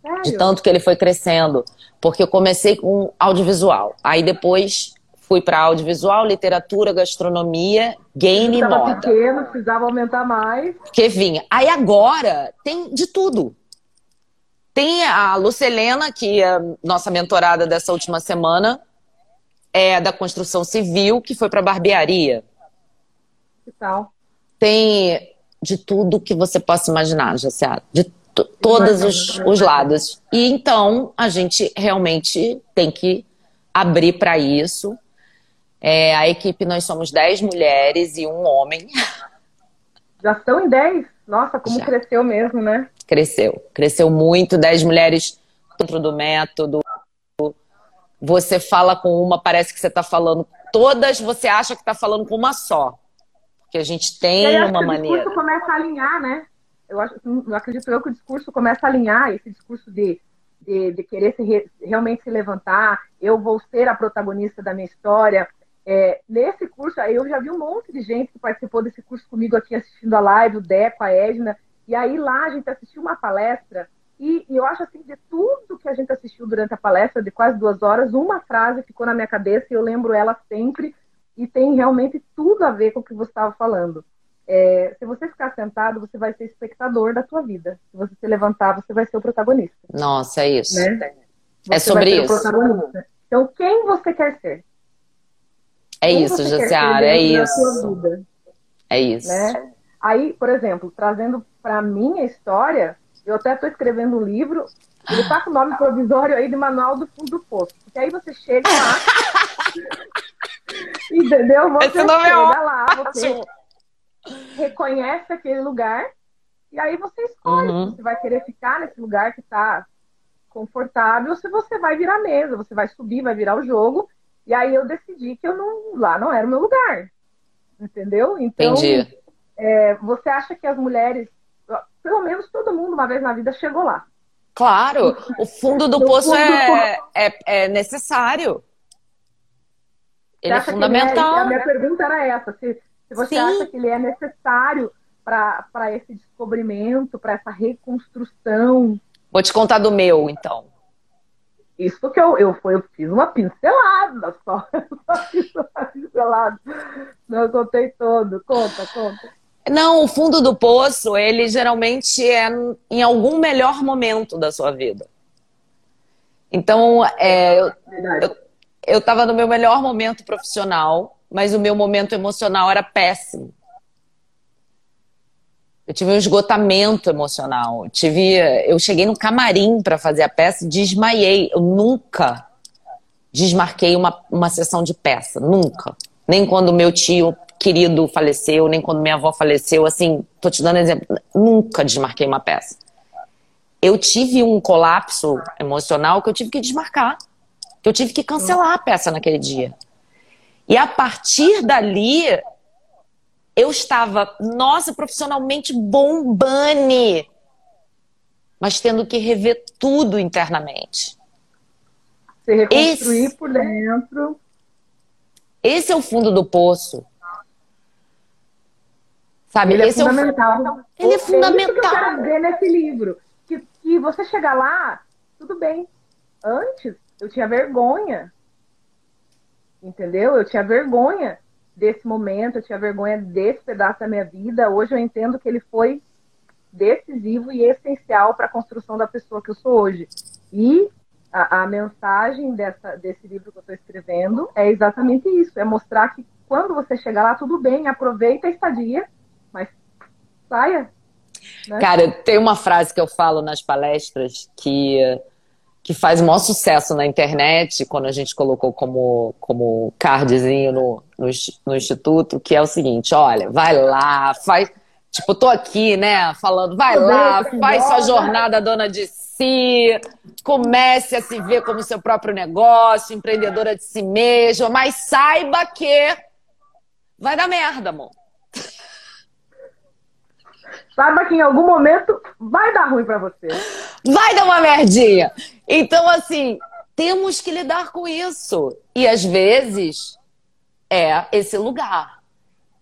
[0.00, 0.22] Sério?
[0.22, 1.64] De tanto que ele foi crescendo.
[2.00, 3.96] Porque eu comecei com audiovisual.
[4.02, 4.94] Aí depois
[5.28, 8.94] fui para audiovisual, literatura, gastronomia, game e moda.
[8.94, 10.74] pequeno, precisava aumentar mais.
[10.92, 11.44] Que vinha.
[11.50, 13.54] Aí agora tem de tudo.
[14.78, 18.80] Tem a Lucelena, que é nossa mentorada dessa última semana,
[19.72, 22.44] é da construção civil, que foi para barbearia.
[23.64, 24.12] Que tal?
[24.56, 27.82] Tem de tudo que você possa imaginar, Jaciara.
[27.92, 28.04] De
[28.62, 30.22] todos os, os lados.
[30.32, 33.26] E então a gente realmente tem que
[33.74, 34.96] abrir para isso.
[35.80, 38.86] É, a equipe, nós somos 10 mulheres e um homem.
[40.22, 41.04] Já estão em 10?
[41.26, 41.84] Nossa, como Já.
[41.84, 42.88] cresceu mesmo, né?
[43.08, 43.60] Cresceu.
[43.74, 44.56] Cresceu muito.
[44.56, 45.40] 10 mulheres
[45.76, 46.80] dentro do método.
[48.20, 50.46] Você fala com uma, parece que você está falando.
[50.72, 52.96] Todas você acha que está falando com uma só.
[53.62, 55.28] Porque a gente tem aí, uma maneira.
[55.28, 56.46] O começa a alinhar, né?
[56.88, 60.20] eu, acho, eu acredito eu que o discurso começa a alinhar esse discurso de,
[60.60, 64.86] de, de querer se re, realmente se levantar, eu vou ser a protagonista da minha
[64.86, 65.46] história.
[65.84, 69.56] É, nesse curso, eu já vi um monte de gente que participou desse curso comigo
[69.56, 71.56] aqui assistindo a live, o Deco, a Edna,
[71.88, 73.88] e aí lá a gente assistiu uma palestra
[74.20, 77.30] e, e, eu acho assim, de tudo que a gente assistiu durante a palestra, de
[77.30, 80.94] quase duas horas, uma frase ficou na minha cabeça e eu lembro ela sempre
[81.36, 84.04] e tem realmente tudo a ver com o que você estava falando.
[84.46, 87.78] É, se você ficar sentado, você vai ser espectador da tua vida.
[87.90, 89.76] Se você se levantar, você vai ser o protagonista.
[89.92, 90.74] Nossa, é isso.
[90.74, 91.14] Né?
[91.70, 92.34] É sobre isso.
[93.26, 94.64] Então, quem você quer ser?
[96.00, 98.00] É quem isso, Jaciara, é isso.
[98.90, 99.28] É isso.
[99.28, 99.72] Né?
[100.00, 104.64] Aí, por exemplo, trazendo para minha história, eu até estou escrevendo um livro,
[105.10, 107.74] ele está com o nome provisório aí de Manual do Fundo do Poço.
[107.84, 109.84] Porque aí você chega lá.
[111.12, 111.70] entendeu?
[111.74, 113.40] Você Esse nome é chega é lá, você
[114.56, 116.06] reconhece aquele lugar
[116.72, 117.90] e aí você escolhe uhum.
[117.90, 119.84] se você vai querer ficar nesse lugar que está
[120.48, 124.08] confortável ou se você vai virar mesa, você vai subir, vai virar o jogo.
[124.46, 127.10] E aí eu decidi que eu não lá não era o meu lugar.
[127.78, 128.38] Entendeu?
[128.38, 128.74] Então,
[129.54, 131.28] é, você acha que as mulheres,
[132.08, 134.06] pelo menos todo mundo uma vez na vida chegou lá.
[134.54, 137.02] Claro, o fundo do poço fundo é, do...
[137.14, 138.64] É, é, necessário.
[140.42, 141.34] Ele é fundamental.
[141.34, 143.38] Ele é, a minha pergunta era essa: se, se você Sim.
[143.38, 144.90] acha que ele é necessário
[145.24, 148.98] para esse descobrimento, para essa reconstrução.
[149.30, 150.64] Vou te contar do meu, então.
[151.78, 154.66] isso que eu, eu, foi, eu fiz uma pincelada só.
[155.06, 156.58] só fiz uma pincelada.
[157.28, 158.42] Não eu contei todo.
[158.44, 159.37] Conta, conta.
[159.70, 162.48] Não, o fundo do poço, ele geralmente é
[162.90, 165.06] em algum melhor momento da sua vida.
[166.50, 167.72] Então, é, eu,
[168.22, 168.36] eu,
[168.86, 173.52] eu tava no meu melhor momento profissional, mas o meu momento emocional era péssimo.
[175.86, 177.84] Eu tive um esgotamento emocional.
[177.84, 181.50] Eu tive, eu cheguei no camarim para fazer a peça e desmaiei.
[181.52, 182.46] Eu nunca
[183.32, 185.96] desmarquei uma, uma sessão de peça, nunca.
[186.26, 189.84] Nem quando meu tio querido faleceu, nem quando minha avó faleceu.
[189.84, 191.18] Assim, tô te dando exemplo.
[191.34, 192.76] Nunca desmarquei uma peça.
[193.80, 197.18] Eu tive um colapso emocional que eu tive que desmarcar.
[197.82, 199.74] Que eu tive que cancelar a peça naquele dia.
[200.68, 202.24] E a partir dali,
[203.56, 207.28] eu estava, nossa, profissionalmente bombane,
[208.60, 211.16] mas tendo que rever tudo internamente.
[212.44, 214.38] Se reconstruir esse, por dentro.
[215.62, 217.04] Esse é o fundo do poço.
[219.48, 219.74] Sabe?
[219.74, 220.66] Ele é esse é fundamental.
[220.66, 220.84] É o...
[220.98, 221.58] Ele é fundamental.
[221.58, 223.18] É isso que eu quero ver nesse livro.
[223.46, 225.00] Que, que você chegar lá,
[225.38, 225.88] tudo bem.
[226.44, 228.32] Antes, eu tinha vergonha.
[229.82, 230.36] Entendeu?
[230.36, 231.38] Eu tinha vergonha
[231.74, 234.68] desse momento, eu tinha vergonha desse pedaço da minha vida.
[234.68, 236.02] Hoje eu entendo que ele foi
[236.72, 240.08] decisivo e essencial para a construção da pessoa que eu sou hoje.
[240.52, 240.88] E
[241.32, 246.14] a, a mensagem dessa, desse livro que eu estou escrevendo é exatamente isso: é mostrar
[246.14, 249.08] que quando você chegar lá, tudo bem, aproveita a estadia,
[249.52, 249.68] mas
[250.48, 250.90] saia.
[251.66, 251.78] Né?
[251.78, 255.20] Cara, tem uma frase que eu falo nas palestras que
[255.88, 261.02] que faz o maior sucesso na internet, quando a gente colocou como, como cardzinho no,
[261.18, 261.30] no,
[261.64, 264.70] no, Instituto, que é o seguinte: olha, vai lá, faz.
[265.10, 269.98] Tipo, tô aqui, né, falando, vai lá, faz sua jornada dona de si,
[270.44, 276.14] comece a se ver como seu próprio negócio, empreendedora de si mesma, mas saiba que
[277.18, 278.10] vai dar merda, amor.
[280.98, 283.46] Saiba que em algum momento vai dar ruim para você.
[284.04, 285.30] Vai dar uma merdinha.
[285.68, 286.58] Então, assim,
[286.96, 288.76] temos que lidar com isso.
[288.96, 290.18] E às vezes
[290.90, 292.18] é esse lugar.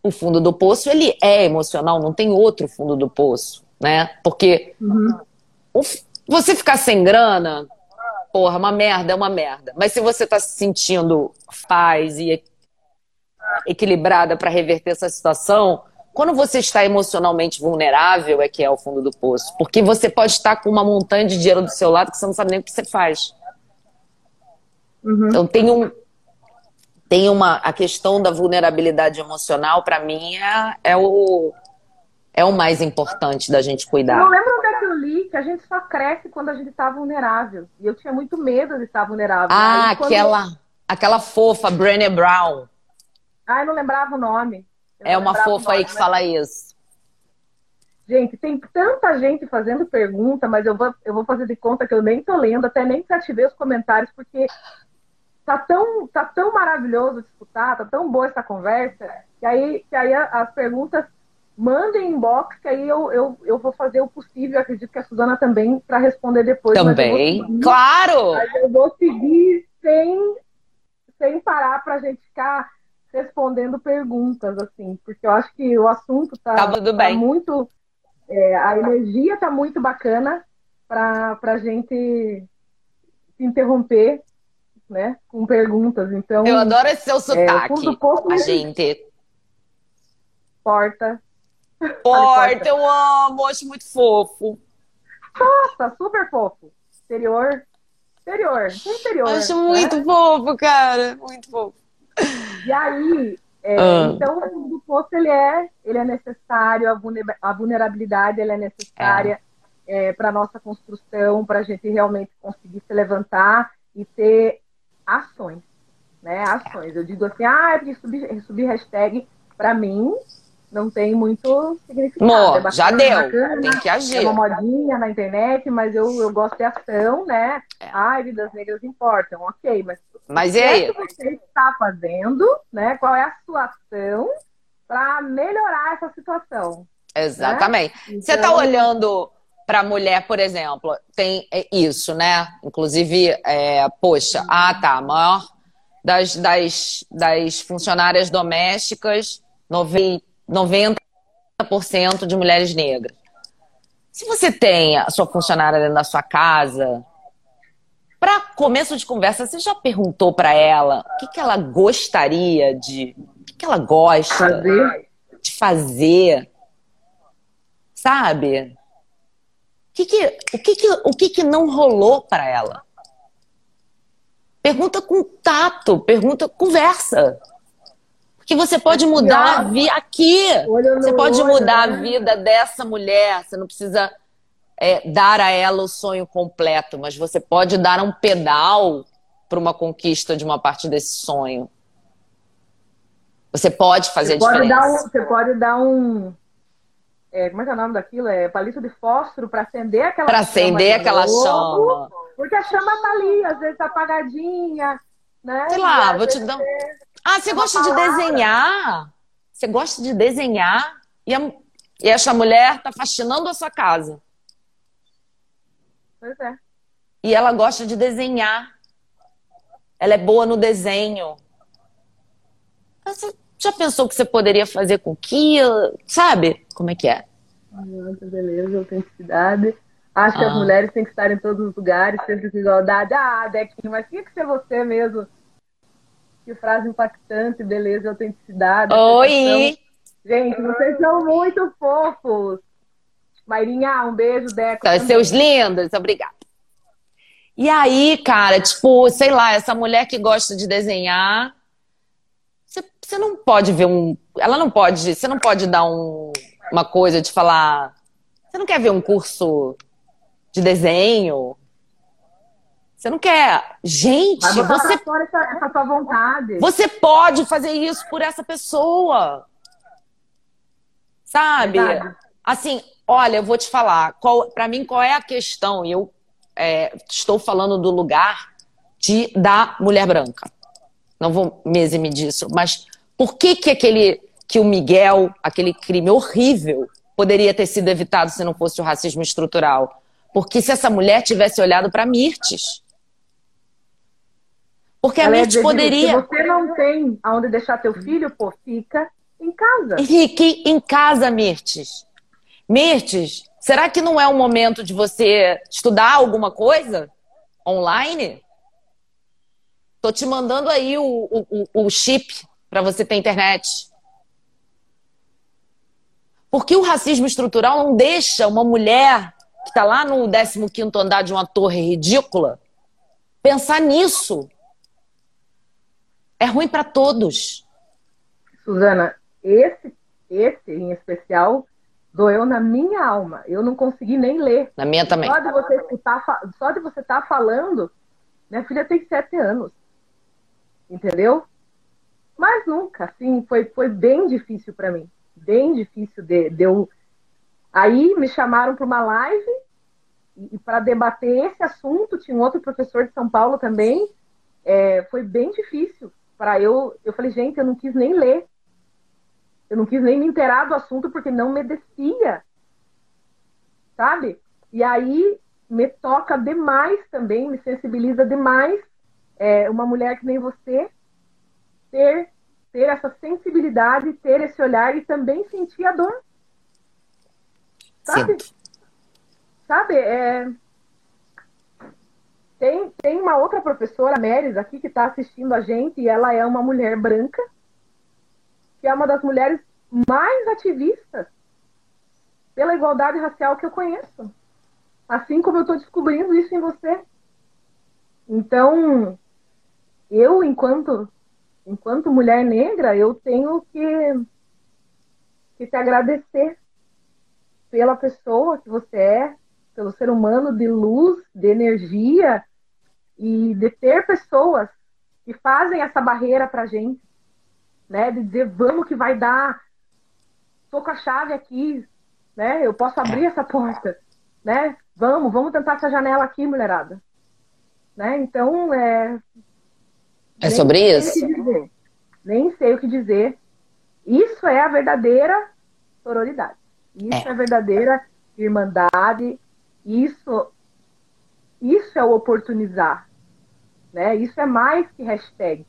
[0.03, 4.17] O fundo do poço, ele é emocional, não tem outro fundo do poço, né?
[4.25, 5.21] Porque uhum.
[6.27, 7.67] você ficar sem grana,
[8.33, 9.75] porra, uma merda é uma merda.
[9.77, 11.35] Mas se você tá se sentindo
[11.69, 12.43] paz e
[13.67, 15.83] equilibrada para reverter essa situação,
[16.17, 19.55] quando você está emocionalmente vulnerável, é que é o fundo do poço.
[19.59, 22.33] Porque você pode estar com uma montanha de dinheiro do seu lado que você não
[22.33, 23.35] sabe nem o que você faz.
[25.05, 25.29] Uhum.
[25.29, 25.93] Então tem um.
[27.07, 27.57] Tem uma.
[27.57, 31.53] A questão da vulnerabilidade emocional, para mim, é, é, o,
[32.33, 34.15] é o mais importante da gente cuidar.
[34.17, 36.55] Eu não lembro onde é que eu li que a gente só cresce quando a
[36.55, 37.69] gente está vulnerável.
[37.79, 39.49] E eu tinha muito medo de estar vulnerável.
[39.51, 40.47] Ah, Aí, aquela,
[40.89, 42.67] aquela fofa, Brené Brown.
[43.47, 44.65] Ah, eu não lembrava o nome
[45.01, 46.75] é uma fofa aí que fala isso.
[48.09, 51.95] Gente, tem tanta gente fazendo pergunta, mas eu vou, eu vou fazer de conta que
[51.95, 54.47] eu nem tô lendo, até nem desativei os comentários, porque
[55.45, 59.09] tá tão, tá tão maravilhoso de escutar, tá tão boa essa conversa,
[59.41, 61.05] que aí, que aí as perguntas
[61.57, 65.37] mandem inbox, que aí eu, eu, eu vou fazer o possível, acredito que a Suzana
[65.37, 66.79] também, para responder depois.
[66.79, 68.35] Também, seguir, claro!
[68.35, 70.37] Mas eu vou seguir sem,
[71.19, 72.71] sem parar pra gente ficar
[73.13, 77.69] respondendo perguntas, assim, porque eu acho que o assunto tá, tá, tá muito.
[78.29, 80.45] É, a energia tá muito bacana
[80.89, 82.45] para a gente
[83.37, 84.23] se interromper
[84.89, 86.13] né, com perguntas.
[86.13, 87.89] Então, eu adoro esse seu é, sotaque.
[87.89, 89.05] É, pouco, a gente.
[90.63, 91.23] Porta.
[91.79, 94.59] Porta, porta, eu amo, acho muito fofo.
[95.39, 96.73] Nossa, super fofo.
[96.91, 97.63] Exterior.
[98.19, 98.69] Exterior.
[98.87, 99.29] Interior.
[99.29, 99.69] Acho né?
[99.69, 101.17] muito fofo, cara.
[101.17, 101.86] Muito fofo.
[102.67, 104.13] E aí, é, ah.
[104.15, 106.89] então o poço ele é, ele é necessário,
[107.43, 109.41] a vulnerabilidade ele é necessária
[109.87, 110.09] é.
[110.09, 114.61] é, para nossa construção, para a gente realmente conseguir se levantar e ter
[115.07, 115.63] ações,
[116.23, 116.43] né?
[116.43, 116.95] Ações.
[116.95, 120.15] Eu digo assim, ah, é subir, subir hashtag, para mim
[120.71, 122.27] não tem muito significado.
[122.27, 124.17] Mo, é bacana, já deu, bacana, tem que agir.
[124.17, 127.63] É uma modinha na internet, mas eu, eu gosto de ação, né?
[127.81, 127.89] É.
[127.93, 129.99] Ai, vidas negras importam, ok, mas
[130.29, 130.91] mas e aí?
[130.91, 132.97] O que você está fazendo, né?
[132.99, 134.29] Qual é a sua ação
[134.87, 136.87] para melhorar essa situação?
[137.15, 137.95] Exatamente.
[137.95, 138.01] Né?
[138.09, 138.23] Então...
[138.23, 139.31] Você está olhando
[139.67, 142.47] para a mulher, por exemplo, tem isso, né?
[142.63, 145.45] Inclusive, é, poxa, ah, tá, a maior
[146.05, 150.97] das, das, das funcionárias domésticas, 90%
[152.27, 153.17] de mulheres negras.
[154.13, 157.05] Se você tem a sua funcionária dentro da sua casa,
[158.19, 163.15] Para começo de conversa, você já perguntou para ela o que, que ela gostaria de.
[163.41, 165.09] O que, que ela gosta Fazer.
[165.43, 166.51] de fazer?
[167.95, 168.77] Sabe?
[169.91, 172.83] O que, que, o que, que, o que, que não rolou para ela?
[174.63, 177.39] Pergunta com tato, pergunta, conversa.
[178.37, 180.49] Porque você pode mudar a vida aqui.
[180.67, 182.03] Você pode mudar a né?
[182.03, 183.45] vida dessa mulher.
[183.45, 184.13] Você não precisa
[184.79, 189.05] é, dar a ela o sonho completo, mas você pode dar um pedal
[189.49, 191.71] para uma conquista de uma parte desse sonho.
[193.53, 194.87] Você pode fazer Você pode, diferença.
[194.89, 196.35] um, você pode dar um.
[197.33, 198.29] é, como é que é o nome daquilo?
[198.29, 202.09] É palito de fósforo para acender aquela Para chama acender de aquela chama.
[202.37, 205.01] Porque a chama tá ali, às vezes tá apagadinha,
[205.43, 205.69] né?
[205.71, 206.61] Sei lá, vou te dar.
[206.61, 209.11] é- Ah, você gosta de desenhar?
[209.53, 210.93] Você gosta de desenhar?
[211.27, 211.41] E, a...
[212.03, 214.21] e essa mulher tá faxinando a sua casa.
[216.21, 216.55] Pois é.
[217.23, 218.75] E ela gosta de desenhar.
[219.99, 221.37] Ela é boa no desenho.
[223.05, 225.59] Você já pensou que você poderia fazer com que,
[226.07, 226.67] sabe?
[226.75, 227.25] Como é que é?
[227.73, 229.77] Nossa, beleza, autenticidade.
[230.15, 230.49] Acho que Ah.
[230.49, 233.13] as mulheres têm que estar em todos os lugares, sempre com igualdade.
[233.15, 235.27] Ah, Dequinho, mas tinha que ser você mesmo.
[236.45, 238.95] Que frase impactante, beleza, autenticidade.
[238.95, 239.79] Oi!
[240.25, 242.61] Gente, vocês são muito fofos.
[243.47, 244.83] Mairinha, um beijo, Deco.
[244.83, 246.35] Tá, seus lindos, obrigada.
[247.57, 251.55] E aí, cara, tipo, sei lá, essa mulher que gosta de desenhar,
[253.01, 254.17] você, não pode ver um.
[254.37, 255.15] Ela não pode.
[255.15, 256.33] Você não pode dar um,
[256.71, 257.95] uma coisa de falar.
[258.51, 259.77] Você não quer ver um curso
[260.53, 261.57] de desenho?
[262.97, 263.79] Você não quer.
[263.83, 266.59] Gente, você, fora essa, essa tua vontade.
[266.59, 269.47] você pode fazer isso por essa pessoa.
[271.25, 271.79] Sabe?
[271.79, 272.17] Verdade.
[272.43, 275.85] Assim, olha, eu vou te falar, qual, para mim, qual é a questão?
[275.85, 276.13] E eu
[276.55, 278.53] é, estou falando do lugar
[278.99, 280.51] de, da mulher branca.
[281.21, 282.87] Não vou me eximir disso, mas
[283.17, 288.45] por que que aquele que o Miguel, aquele crime horrível, poderia ter sido evitado se
[288.45, 290.03] não fosse o racismo estrutural?
[290.33, 292.83] Porque se essa mulher tivesse olhado para Mirtes,
[295.01, 298.53] porque a Ela ia Mirtes poderia Se você não tem aonde deixar teu filho, pô,
[298.65, 299.09] fica
[299.41, 299.97] em casa.
[299.99, 302.06] Fique em casa, Mirtes.
[302.69, 307.11] Mirtes, será que não é o momento de você estudar alguma coisa
[307.67, 308.43] online?
[310.01, 313.89] Tô te mandando aí o, o, o- chip para você ter internet.
[316.51, 321.33] Porque o racismo estrutural não deixa uma mulher que está lá no 15º andar de
[321.33, 322.61] uma torre ridícula
[323.43, 324.49] pensar nisso.
[326.39, 327.65] É ruim para todos.
[328.65, 329.95] Suzana, esse,
[330.29, 331.67] esse em especial
[332.17, 333.45] doeu na minha alma.
[333.47, 334.73] Eu não consegui nem ler.
[334.75, 335.31] Na minha também.
[335.31, 337.91] Só de você escutar, fa- só de você estar falando,
[338.51, 339.71] minha filha tem sete anos.
[340.89, 341.45] Entendeu?
[342.39, 345.09] Mas nunca, assim, foi, foi bem difícil para mim.
[345.35, 346.89] Bem difícil de, de eu.
[347.71, 349.51] Aí me chamaram para uma live
[350.53, 352.19] e para debater esse assunto.
[352.19, 354.09] Tinha um outro professor de São Paulo também.
[354.65, 356.97] É, foi bem difícil para eu.
[357.05, 358.47] Eu falei, gente, eu não quis nem ler.
[359.69, 362.43] Eu não quis nem me inteirar do assunto porque não me descia.
[363.97, 364.41] Sabe?
[364.73, 368.81] E aí me toca demais também, me sensibiliza demais
[369.37, 370.91] é, uma mulher que nem você
[371.91, 372.29] ter,
[372.73, 376.23] ter essa sensibilidade, ter esse olhar e também sentir a dor.
[378.05, 378.33] Sabe?
[378.33, 378.55] Sinto.
[379.67, 379.97] Sabe?
[379.97, 380.51] É...
[382.59, 386.45] Tem, tem uma outra professora, Meris, aqui, que está assistindo a gente, e ela é
[386.47, 387.43] uma mulher branca,
[388.87, 389.61] que é uma das mulheres
[389.91, 391.27] mais ativistas
[392.55, 394.33] pela igualdade racial que eu conheço.
[395.09, 397.01] Assim como eu estou descobrindo isso em você.
[398.29, 399.19] Então,
[400.09, 401.09] eu, enquanto,
[401.67, 404.25] enquanto mulher negra, eu tenho que,
[405.59, 406.57] que te agradecer
[407.69, 409.35] pela pessoa que você é,
[409.75, 412.45] pelo ser humano de luz, de energia
[413.19, 414.69] e de ter pessoas
[415.25, 417.03] que fazem essa barreira pra gente,
[417.89, 418.11] né?
[418.11, 419.61] De dizer, vamos que vai dar,
[420.71, 421.87] tô com a chave aqui,
[422.37, 422.67] né?
[422.67, 423.99] Eu posso abrir essa porta,
[424.45, 424.77] né?
[424.95, 427.01] Vamos, vamos tentar essa janela aqui, mulherada.
[427.97, 428.19] Né?
[428.19, 429.19] Então, é...
[430.41, 431.27] É nem sobre o isso?
[432.25, 433.39] Nem sei o que dizer.
[434.07, 435.51] Isso é a verdadeira
[436.03, 436.57] sororidade.
[436.95, 437.31] Isso é, É.
[437.31, 438.05] a verdadeira
[438.37, 439.39] irmandade.
[439.85, 440.53] Isso,
[441.61, 443.09] isso é o oportunizar.
[443.93, 444.17] Né?
[444.17, 445.67] Isso é mais que hashtag.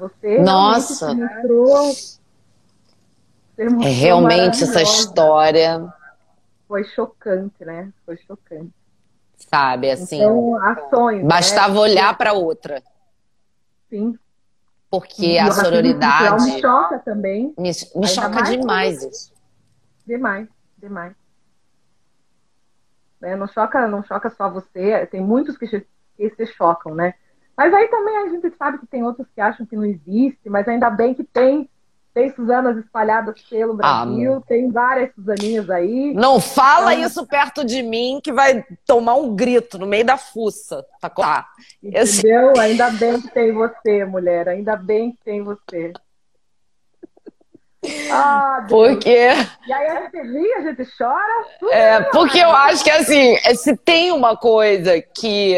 [0.00, 1.14] Você Nossa.
[1.14, 1.92] mostrou,
[3.58, 5.92] É mostrou realmente essa história.
[6.66, 7.92] Foi chocante, né?
[8.06, 8.72] Foi chocante.
[9.36, 10.16] Sabe, assim.
[10.16, 11.24] Então, ações.
[11.26, 11.80] Bastava né?
[11.80, 12.82] olhar para outra.
[13.90, 14.18] Sim.
[14.90, 17.54] Porque E a sororidade me choca também.
[17.58, 19.32] me, me choca mais demais isso.
[20.06, 20.48] Demais,
[20.78, 21.14] demais.
[23.20, 25.66] Né, Não choca, não choca só você, tem muitos que,
[26.16, 27.14] que se chocam, né?
[27.60, 30.66] Mas aí também a gente sabe que tem outros que acham que não existe, mas
[30.66, 31.68] ainda bem que tem,
[32.14, 36.14] tem Suzanas espalhadas pelo Ah, Brasil, tem várias Suzaninhas aí.
[36.14, 40.16] Não fala Então- isso perto de mim que vai tomar um grito no meio da
[40.16, 40.82] fuça.
[41.02, 41.10] Tá?
[41.10, 41.46] Tá.
[41.82, 42.54] Esse- Entendeu?
[42.58, 44.48] Ainda bem que tem você, mulher.
[44.48, 45.92] Ainda bem que tem você.
[48.10, 48.64] Ah.
[48.68, 49.08] Porque,
[49.66, 51.44] E aí a gente ri, a gente chora.
[51.70, 55.56] é, porque eu acho que assim, se tem uma coisa que.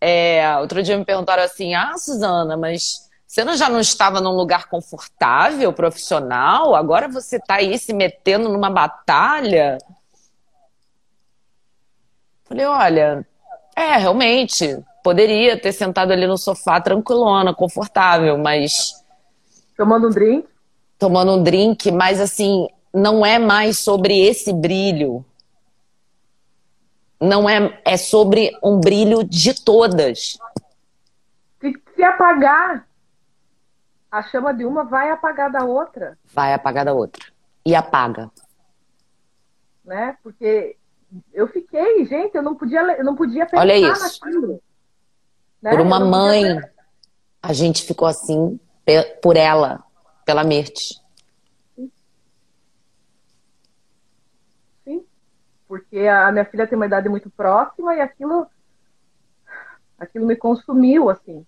[0.00, 4.30] É, outro dia me perguntaram assim: ah, Suzana, mas você não, já não estava num
[4.30, 6.74] lugar confortável, profissional?
[6.74, 9.78] Agora você tá aí se metendo numa batalha?
[12.44, 13.26] Falei, olha,
[13.74, 19.04] é, realmente, poderia ter sentado ali no sofá tranquilona, confortável, mas
[19.76, 20.48] Tomando um drink.
[20.98, 25.25] tomando um drink, mas assim, não é mais sobre esse brilho.
[27.20, 30.38] Não é, é sobre um brilho de todas.
[31.60, 32.86] Se, se apagar,
[34.10, 37.24] a chama de uma vai apagar da outra, Vai apagar da outra.
[37.64, 38.30] E apaga.
[39.84, 40.16] né?
[40.22, 40.76] Porque
[41.32, 44.20] eu fiquei, gente, eu não podia, eu não podia pensar Olha isso.
[44.24, 44.62] naquilo.
[45.62, 45.70] né?
[45.70, 46.60] Por uma mãe,
[47.42, 48.58] a gente ficou assim
[49.22, 49.82] por ela,
[50.24, 51.00] pela Mirtes.
[55.78, 58.46] Porque a minha filha tem uma idade muito próxima e aquilo,
[59.98, 61.44] aquilo me consumiu, assim.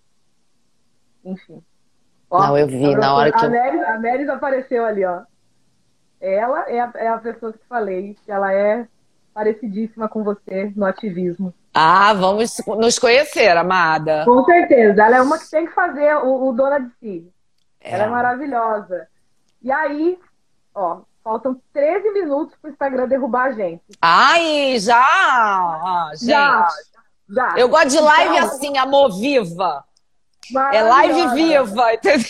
[1.25, 1.63] Enfim.
[2.31, 5.23] Ó, Não, eu vi na hora que a Meris, a Meris apareceu ali, ó.
[6.21, 8.87] Ela é a, é a pessoa que falei, que ela é
[9.33, 11.55] parecidíssima com você no ativismo.
[11.73, 14.25] Ah, vamos nos conhecer, amada.
[14.25, 17.33] Com certeza, ela é uma que tem que fazer o, o dona de si.
[17.81, 17.95] É.
[17.95, 19.07] Ela é maravilhosa.
[19.63, 20.19] E aí,
[20.75, 23.83] ó, faltam 13 minutos pro Instagram derrubar a gente.
[24.01, 24.97] Ai, já!
[24.99, 26.31] Ah, gente.
[26.31, 26.69] Já,
[27.29, 27.55] já.
[27.59, 29.85] Eu gosto de live Então, assim, amor viva.
[30.73, 32.27] É live viva, entendeu?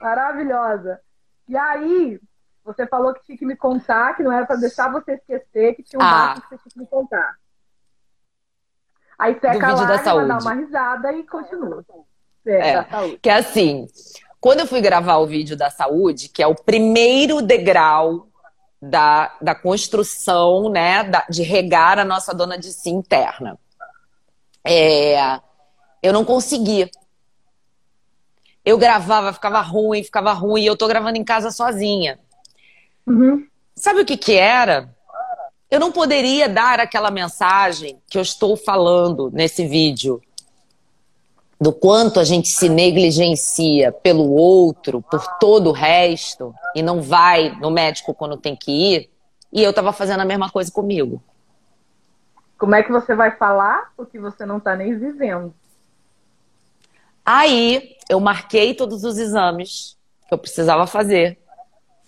[0.00, 1.00] Maravilhosa.
[1.48, 2.20] E aí,
[2.64, 5.82] você falou que tinha que me contar, que não era pra deixar você esquecer, que
[5.82, 6.34] tinha um Ah.
[6.36, 7.34] que você tinha que me contar.
[9.18, 11.84] Aí seca Do a vídeo lágrima, dá uma risada e continua.
[12.46, 12.84] É.
[12.84, 13.18] saúde.
[13.18, 13.88] Que é assim,
[14.40, 18.28] quando eu fui gravar o vídeo da saúde, que é o primeiro degrau
[18.80, 23.58] da, da construção, né, da- de regar a nossa dona de si interna,
[24.64, 25.38] é,
[26.02, 26.90] eu não consegui.
[28.64, 32.18] Eu gravava, ficava ruim, ficava ruim, e eu tô gravando em casa sozinha.
[33.06, 33.46] Uhum.
[33.74, 34.94] Sabe o que que era?
[35.70, 40.20] Eu não poderia dar aquela mensagem que eu estou falando nesse vídeo.
[41.60, 47.50] Do quanto a gente se negligencia pelo outro, por todo o resto, e não vai
[47.60, 49.10] no médico quando tem que ir.
[49.52, 51.22] E eu tava fazendo a mesma coisa comigo.
[52.56, 55.52] Como é que você vai falar o que você não tá nem vivendo?
[57.24, 61.38] Aí eu marquei todos os exames que eu precisava fazer.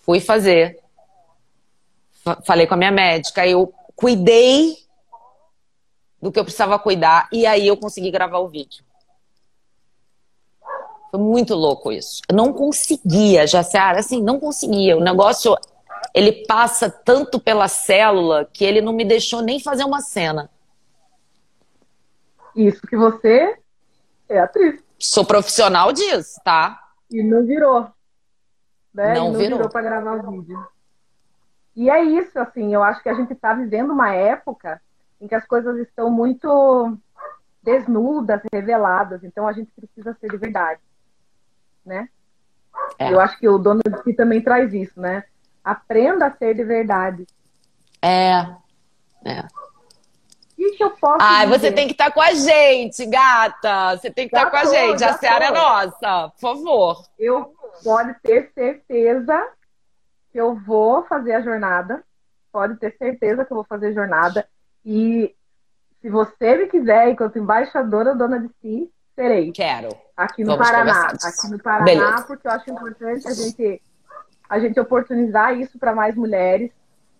[0.02, 0.80] Fui fazer.
[2.24, 3.46] Fa- Falei com a minha médica.
[3.46, 4.76] Eu cuidei
[6.20, 7.28] do que eu precisava cuidar.
[7.30, 8.82] E aí eu consegui gravar o vídeo.
[11.12, 12.22] Foi muito louco isso.
[12.26, 14.96] Eu não conseguia, Jaciara, assim, não conseguia.
[14.96, 15.54] O negócio,
[16.14, 20.48] ele passa tanto pela célula que ele não me deixou nem fazer uma cena.
[22.56, 23.58] Isso que você
[24.26, 24.82] é atriz.
[24.98, 26.80] Sou profissional disso, tá?
[27.10, 27.90] E não virou.
[28.94, 29.14] Né?
[29.14, 29.58] Não e não virou.
[29.58, 30.66] virou para gravar o vídeo.
[31.76, 34.80] E é isso, assim, eu acho que a gente está vivendo uma época
[35.20, 36.96] em que as coisas estão muito
[37.62, 40.80] desnudas, reveladas, então a gente precisa ser de verdade,
[41.84, 42.08] né?
[42.98, 43.12] É.
[43.12, 45.24] Eu acho que o dono de si também traz isso, né?
[45.62, 47.26] Aprenda a ser de verdade.
[48.00, 48.46] É.
[49.24, 49.46] É.
[50.58, 51.58] O que eu posso Ai, dizer?
[51.58, 53.96] você tem que estar com a gente, gata.
[53.96, 55.02] Você tem que estar com a gente.
[55.02, 57.04] A Seara é nossa, por favor.
[57.18, 57.52] eu
[57.82, 59.48] pode ter certeza
[60.30, 62.04] que eu vou fazer a jornada.
[62.52, 64.46] Pode ter certeza que eu vou fazer a jornada.
[64.84, 65.34] E
[66.00, 68.92] se você me quiser, enquanto embaixadora dona de si,
[69.22, 69.52] serei.
[69.52, 69.88] Quero.
[70.16, 71.04] Aqui no Vamos Paraná.
[71.04, 71.28] conversar.
[71.28, 72.24] Aqui no Paraná, Beleza.
[72.24, 73.82] porque eu acho importante a gente,
[74.48, 76.70] a gente oportunizar isso para mais mulheres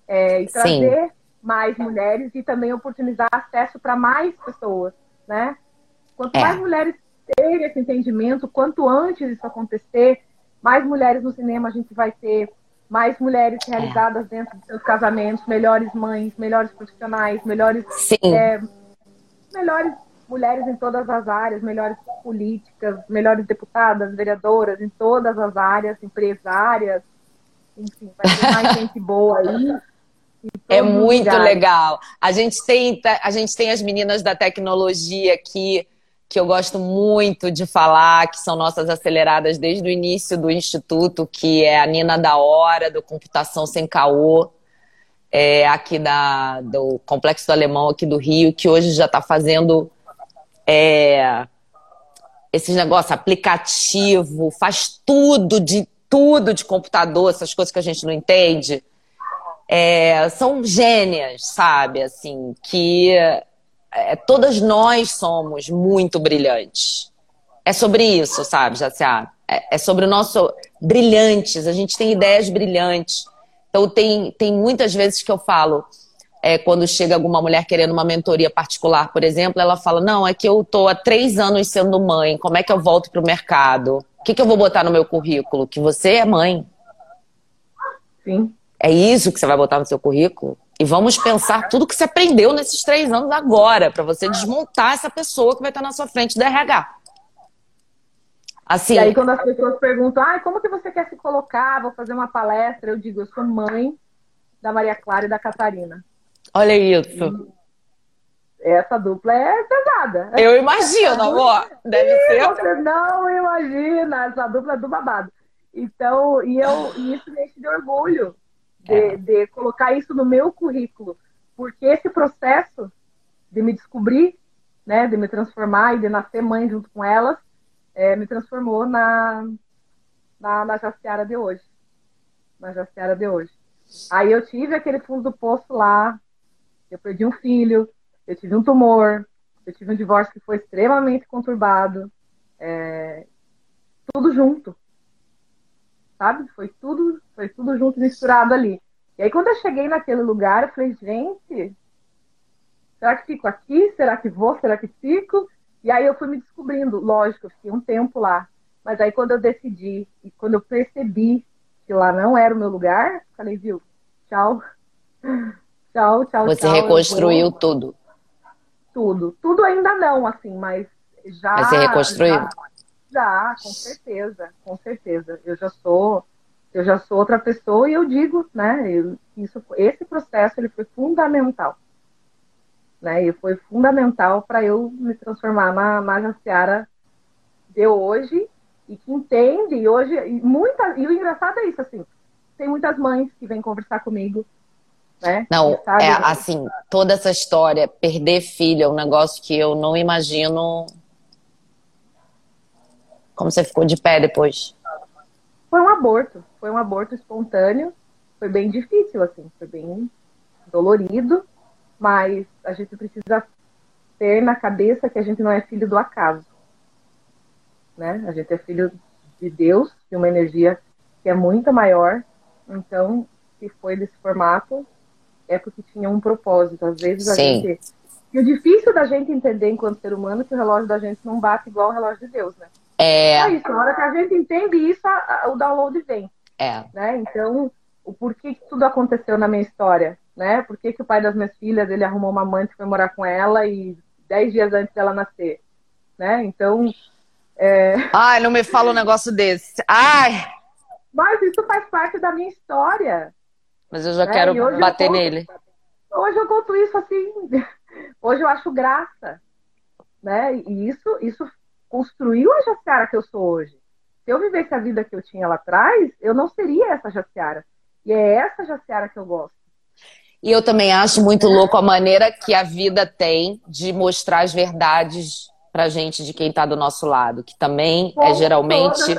[0.09, 0.53] é, e Sim.
[0.53, 1.11] trazer
[1.43, 4.93] mais mulheres e também oportunizar acesso para mais pessoas,
[5.27, 5.57] né?
[6.17, 6.41] Quanto É.
[6.41, 6.95] mais mulheres
[7.37, 10.21] terem esse entendimento, quanto antes isso acontecer,
[10.61, 12.49] mais mulheres no cinema a gente vai ter,
[12.89, 14.29] mais mulheres realizadas é.
[14.29, 17.85] dentro de seus casamentos, melhores mães, melhores profissionais, melhores,
[18.23, 18.61] é,
[19.53, 19.95] melhores
[20.33, 27.03] mulheres em todas as áreas, melhores políticas, melhores deputadas, vereadoras em todas as áreas, empresárias,
[27.77, 29.77] enfim, vai ter mais gente boa aí.
[30.69, 31.45] É muito lugares.
[31.45, 32.01] legal.
[32.21, 35.87] A gente tem a gente tem as meninas da tecnologia aqui
[36.29, 41.29] que eu gosto muito de falar, que são nossas aceleradas desde o início do Instituto,
[41.31, 44.51] que é a Nina da Hora, do Computação Sem Caô,
[45.31, 49.91] é, aqui da, do Complexo do Alemão, aqui do Rio, que hoje já está fazendo
[50.67, 51.47] é,
[52.53, 58.13] esses negócios, aplicativo, faz tudo de tudo de computador, essas coisas que a gente não
[58.13, 58.85] entende.
[59.67, 62.03] É, são gênias, sabe?
[62.03, 63.11] Assim, que
[63.91, 67.11] é, todas nós somos muito brilhantes.
[67.65, 69.31] É sobre isso, sabe, Jaciá?
[69.49, 73.25] É, é sobre o nosso brilhantes, a gente tem ideias brilhantes.
[73.71, 75.83] Então, tem, tem muitas vezes que eu falo,
[76.43, 80.35] é, quando chega alguma mulher querendo uma mentoria particular, por exemplo, ela fala: Não, é
[80.35, 83.25] que eu estou há três anos sendo mãe, como é que eu volto para o
[83.25, 84.05] mercado?
[84.19, 85.69] O que, que eu vou botar no meu currículo?
[85.69, 86.67] Que você é mãe.
[88.25, 88.53] Sim.
[88.79, 90.59] É isso que você vai botar no seu currículo?
[90.79, 95.09] E vamos pensar tudo que você aprendeu nesses três anos agora, para você desmontar essa
[95.09, 96.97] pessoa que vai estar na sua frente do RH.
[98.67, 101.83] Assim, e aí, quando as pessoas perguntam, ah, como que você quer se colocar?
[101.83, 103.97] Vou fazer uma palestra, eu digo, eu sou mãe
[104.61, 106.05] da Maria Clara e da Catarina.
[106.55, 107.53] Olha isso.
[108.61, 110.33] Essa dupla é pesada.
[110.39, 111.69] Eu imagino, amor.
[111.85, 112.47] Deve ser.
[112.47, 115.33] Você não imagina, essa dupla é do babado.
[115.75, 118.37] Então, e eu, e isso me enche de orgulho
[118.81, 119.17] de, é.
[119.17, 121.17] de colocar isso no meu currículo,
[121.57, 122.93] porque esse processo
[123.51, 124.39] de me descobrir,
[124.85, 127.39] né, de me transformar e de nascer mãe junto com elas,
[127.95, 129.47] é, me transformou na,
[130.41, 131.63] na, na Jaciara de hoje.
[132.61, 133.51] Na Jaciara de hoje.
[134.11, 136.19] Aí eu tive aquele fundo do poço lá,
[136.93, 137.89] eu perdi um filho,
[138.27, 139.27] eu tive um tumor,
[139.67, 142.11] eu tive um divórcio que foi extremamente conturbado,
[142.59, 143.27] é,
[144.13, 144.77] tudo junto
[146.23, 146.49] sabe?
[146.55, 148.81] Foi tudo, foi tudo junto misturado ali.
[149.19, 151.77] E aí quando eu cheguei naquele lugar, eu falei, gente,
[153.01, 153.93] será que fico aqui?
[153.97, 154.57] Será que vou?
[154.61, 155.49] Será que fico?
[155.83, 158.49] E aí eu fui me descobrindo, lógico, eu fiquei um tempo lá.
[158.85, 161.45] Mas aí quando eu decidi e quando eu percebi
[161.87, 163.83] que lá não era o meu lugar, falei, viu,
[164.29, 164.63] tchau.
[165.93, 167.95] Tchau, tchau, Você tchau, reconstruiu tudo.
[168.95, 169.37] Tudo.
[169.43, 170.87] Tudo ainda não, assim, mas
[171.27, 171.53] já.
[171.53, 172.35] Mas você reconstruiu?
[172.35, 172.49] Já,
[173.11, 175.41] já, com certeza, com certeza.
[175.45, 176.25] Eu já sou,
[176.73, 178.91] eu já sou outra pessoa e eu digo, né?
[178.91, 181.77] Eu, isso, esse processo ele foi fundamental,
[183.01, 183.27] né?
[183.27, 186.89] E foi fundamental para eu me transformar na, na Jaciara
[187.69, 188.49] de hoje
[188.89, 192.05] e que entende e hoje e muita e o engraçado é isso assim.
[192.57, 194.45] Tem muitas mães que vêm conversar comigo
[195.23, 195.47] né?
[195.51, 200.87] Não, é assim, toda essa história, perder filho é um negócio que eu não imagino
[203.35, 204.77] como você ficou de pé depois?
[205.69, 206.45] Foi um aborto.
[206.61, 207.93] Foi um aborto espontâneo.
[208.39, 209.51] Foi bem difícil, assim.
[209.59, 210.11] Foi bem
[210.71, 211.45] dolorido.
[211.99, 213.43] Mas a gente precisa
[214.19, 216.47] ter na cabeça que a gente não é filho do acaso.
[217.97, 218.25] Né?
[218.27, 218.93] A gente é filho
[219.41, 220.79] de Deus, de uma energia
[221.23, 222.23] que é muito maior.
[222.69, 223.27] Então,
[223.59, 224.87] se foi desse formato,
[225.53, 226.85] é porque tinha um propósito.
[226.85, 227.63] Às vezes a Sim.
[227.63, 227.81] gente.
[228.33, 231.21] E o difícil da gente entender enquanto ser humano é que o relógio da gente
[231.25, 232.67] não bate igual o relógio de Deus, né?
[232.97, 233.41] É...
[233.41, 236.31] é isso, na hora que a gente entende isso, a, a, o download vem.
[236.59, 236.85] É.
[236.95, 237.19] Né?
[237.19, 237.71] Então,
[238.05, 240.63] o porquê que tudo aconteceu na minha história, né?
[240.63, 243.11] Por que, que o pai das minhas filhas, ele arrumou uma mãe que foi morar
[243.11, 243.97] com ela e
[244.29, 245.61] dez dias antes dela nascer,
[246.17, 246.43] né?
[246.45, 246.91] Então...
[247.57, 247.97] É...
[248.15, 249.83] Ai, não me fala um negócio desse.
[249.87, 250.33] Ai!
[251.13, 253.35] Mas isso faz parte da minha história.
[253.93, 254.33] Mas eu já né?
[254.33, 255.47] quero bater conto, nele.
[256.11, 257.31] Hoje eu conto isso assim.
[258.23, 259.39] Hoje eu acho graça.
[260.23, 260.57] Né?
[260.57, 261.47] E isso, isso
[261.91, 263.77] construiu a Jaciara que eu sou hoje.
[264.25, 267.67] Se eu vivesse a vida que eu tinha lá atrás, eu não seria essa Jaciara.
[268.07, 269.53] E é essa Jaciara que eu gosto.
[270.43, 274.55] E eu também acho muito louco a maneira que a vida tem de mostrar as
[274.55, 279.15] verdades pra gente de quem tá do nosso lado, que também é Com é geralmente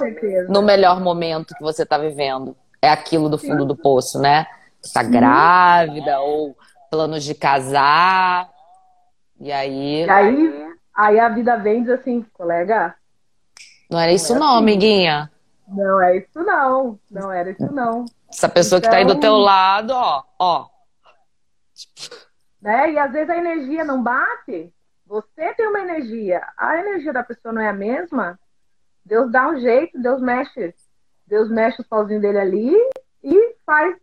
[0.50, 2.56] no melhor momento que você tá vivendo.
[2.82, 3.68] É aquilo do fundo Sim.
[3.68, 4.48] do poço, né?
[4.92, 6.58] Tá grávida ou
[6.90, 8.50] planos de casar.
[9.40, 10.04] E aí.
[10.06, 12.96] E aí Aí a vida vem diz assim, colega.
[13.90, 14.58] Não era isso, não, não assim.
[14.60, 15.32] amiguinha.
[15.68, 17.00] Não é isso, não.
[17.10, 18.06] Não era isso, não.
[18.30, 20.68] Essa pessoa então, que tá aí do teu então lado, ó, ó.
[22.62, 22.92] Né?
[22.92, 24.72] E às vezes a energia não bate.
[25.06, 28.40] Você tem uma energia, a energia da pessoa não é a mesma.
[29.06, 30.74] Deus dá um jeito, Deus mexe.
[31.28, 32.76] Deus mexe o pauzinho dele ali
[33.24, 33.96] e faz,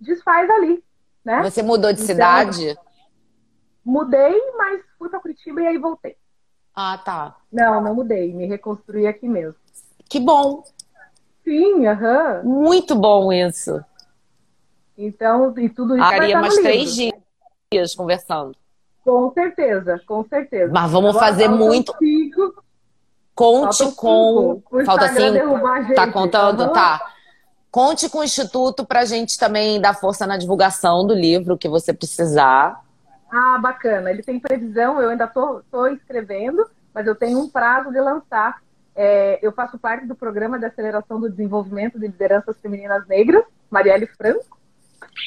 [0.00, 0.82] desfaz ali,
[1.24, 1.42] né?
[1.42, 2.76] Você mudou de Então, cidade?
[3.84, 6.16] Mudei, mas fui para Curitiba e aí voltei.
[6.74, 7.36] Ah, tá.
[7.52, 9.54] Não, não mudei, me reconstruí aqui mesmo.
[10.08, 10.64] Que bom.
[11.44, 12.42] Sim, aham.
[12.42, 13.84] Muito bom isso.
[14.96, 16.68] Então, e tudo isso Ah, Ficaria no mais livro.
[16.70, 16.96] três
[17.72, 18.56] dias conversando.
[19.04, 20.72] Com certeza, com certeza.
[20.72, 21.94] Mas vamos Agora fazer muito.
[23.34, 24.62] Conte com.
[24.86, 25.60] Falta cinco.
[25.94, 26.62] Tá contando?
[26.62, 26.72] Aham.
[26.72, 27.13] Tá.
[27.74, 31.92] Conte com o Instituto pra gente também dar força na divulgação do livro que você
[31.92, 32.80] precisar.
[33.28, 34.12] Ah, bacana.
[34.12, 36.64] Ele tem previsão, eu ainda tô escrevendo,
[36.94, 38.58] mas eu tenho um prazo de lançar.
[38.94, 44.06] É, eu faço parte do programa de aceleração do desenvolvimento de lideranças femininas negras, Marielle
[44.06, 44.56] Franco.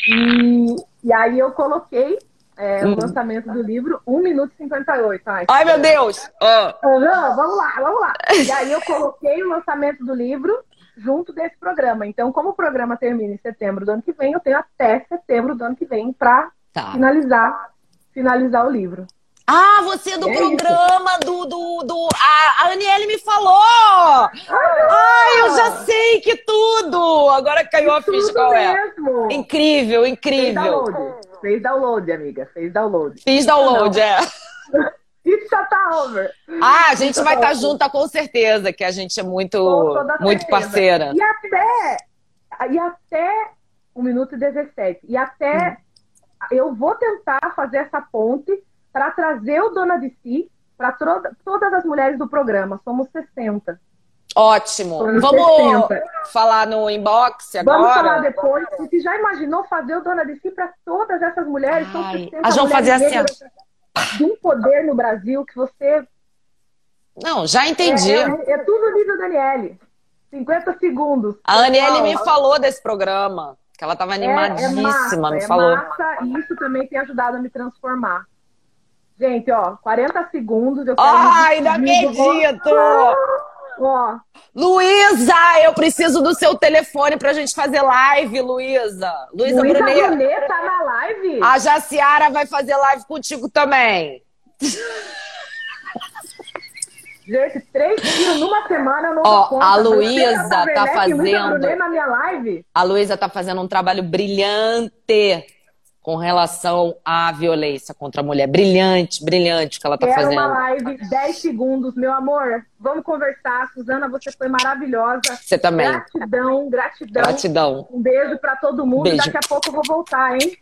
[0.09, 0.73] E,
[1.03, 2.17] e aí eu coloquei
[2.55, 2.95] é, o Uhum.
[2.95, 5.21] lançamento do livro 1 minuto e 58.
[5.27, 6.29] Ai, Ai, meu Deus!
[6.41, 8.13] Ah, Aham, vamos lá, vamos lá.
[8.41, 10.57] E aí eu coloquei o lançamento do livro
[10.97, 12.05] junto desse programa.
[12.05, 15.55] Então, como o programa termina em setembro do ano que vem, eu tenho até setembro
[15.55, 16.91] do ano que vem para tá.
[16.91, 17.71] finalizar,
[18.13, 19.05] finalizar o livro.
[19.49, 21.45] Ah, você é do É programa do.
[21.45, 22.09] do, do...
[22.13, 24.29] A, a Aniele me falou!
[24.49, 27.29] Ai, eu já sei que tudo!
[27.29, 28.73] Agora caiu a ficha qual é.
[28.73, 29.31] mesmo.
[29.31, 30.63] Incrível, Fez incrível.
[30.63, 31.27] download.
[31.39, 32.49] Fez download, amiga.
[32.53, 33.21] Fez download.
[33.21, 34.17] Fiz download, é.
[35.27, 36.31] It já tá over.
[36.61, 39.57] Ah, a gente vai estar junta com certeza, que a gente é muito,
[40.21, 40.47] muito certeza.
[40.49, 41.11] parceira.
[41.13, 41.97] E até,
[42.71, 43.51] e até
[43.95, 44.99] 1 minuto e 17.
[45.07, 45.77] E até
[46.51, 48.51] eu vou tentar fazer essa ponte
[48.93, 52.79] para trazer o Dona de Si para todas as mulheres do programa.
[52.83, 53.79] Somos 60.
[54.35, 54.99] Ótimo.
[54.99, 56.03] Somos Vamos 60.
[56.31, 58.21] falar no inbox Vamos falar agora?
[58.21, 58.65] depois.
[58.77, 61.91] Você já imaginou fazer o Dona de Si para todas essas mulheres?
[61.91, 63.43] São Ai, 60 elas vão mulheres fazer assim, negras
[64.17, 66.05] De um poder no Brasil que você
[67.21, 68.13] Não, já entendi.
[68.13, 69.79] É, é, é tudo nível Daniele.
[70.29, 71.35] 50 segundos.
[71.43, 75.47] A Aniele me falou desse programa, que ela estava é- animadíssima, é massa, me é
[75.47, 75.75] falou.
[75.75, 78.25] massa, e isso também tem ajudado a me transformar.
[79.19, 80.87] Gente, ó, 40 segundos.
[80.87, 82.69] Eu quero Ai, não acredito!
[83.79, 84.17] Ó,
[84.55, 89.13] Luísa, eu preciso do seu telefone pra gente fazer live, Luísa.
[89.33, 90.07] Luísa Luísa Brunet.
[90.07, 91.39] Brunet tá na live?
[91.43, 94.23] A Jaciara vai fazer live contigo também.
[97.27, 99.65] Gente, três tiros numa semana eu não Ó, conta.
[99.65, 101.17] a Luísa tá fazendo-
[101.49, 102.65] Brunet na minha live?
[102.73, 105.45] A Luísa tá fazendo um trabalho brilhante
[106.07, 108.47] com relação à violência contra a mulher.
[108.47, 110.39] Brilhante, brilhante o que ela tá Quero fazendo.
[110.39, 112.65] uma live, 10 segundos, meu amor.
[112.79, 113.69] Vamos conversar.
[113.73, 115.35] Suzana, você foi maravilhosa.
[115.35, 115.85] Você também.
[115.85, 117.23] Gratidão, gratidão.
[117.23, 117.87] Gratidão.
[117.91, 119.03] Um beijo pra todo mundo.
[119.03, 119.17] Beijo.
[119.17, 120.57] Daqui a pouco eu vou voltar, hein?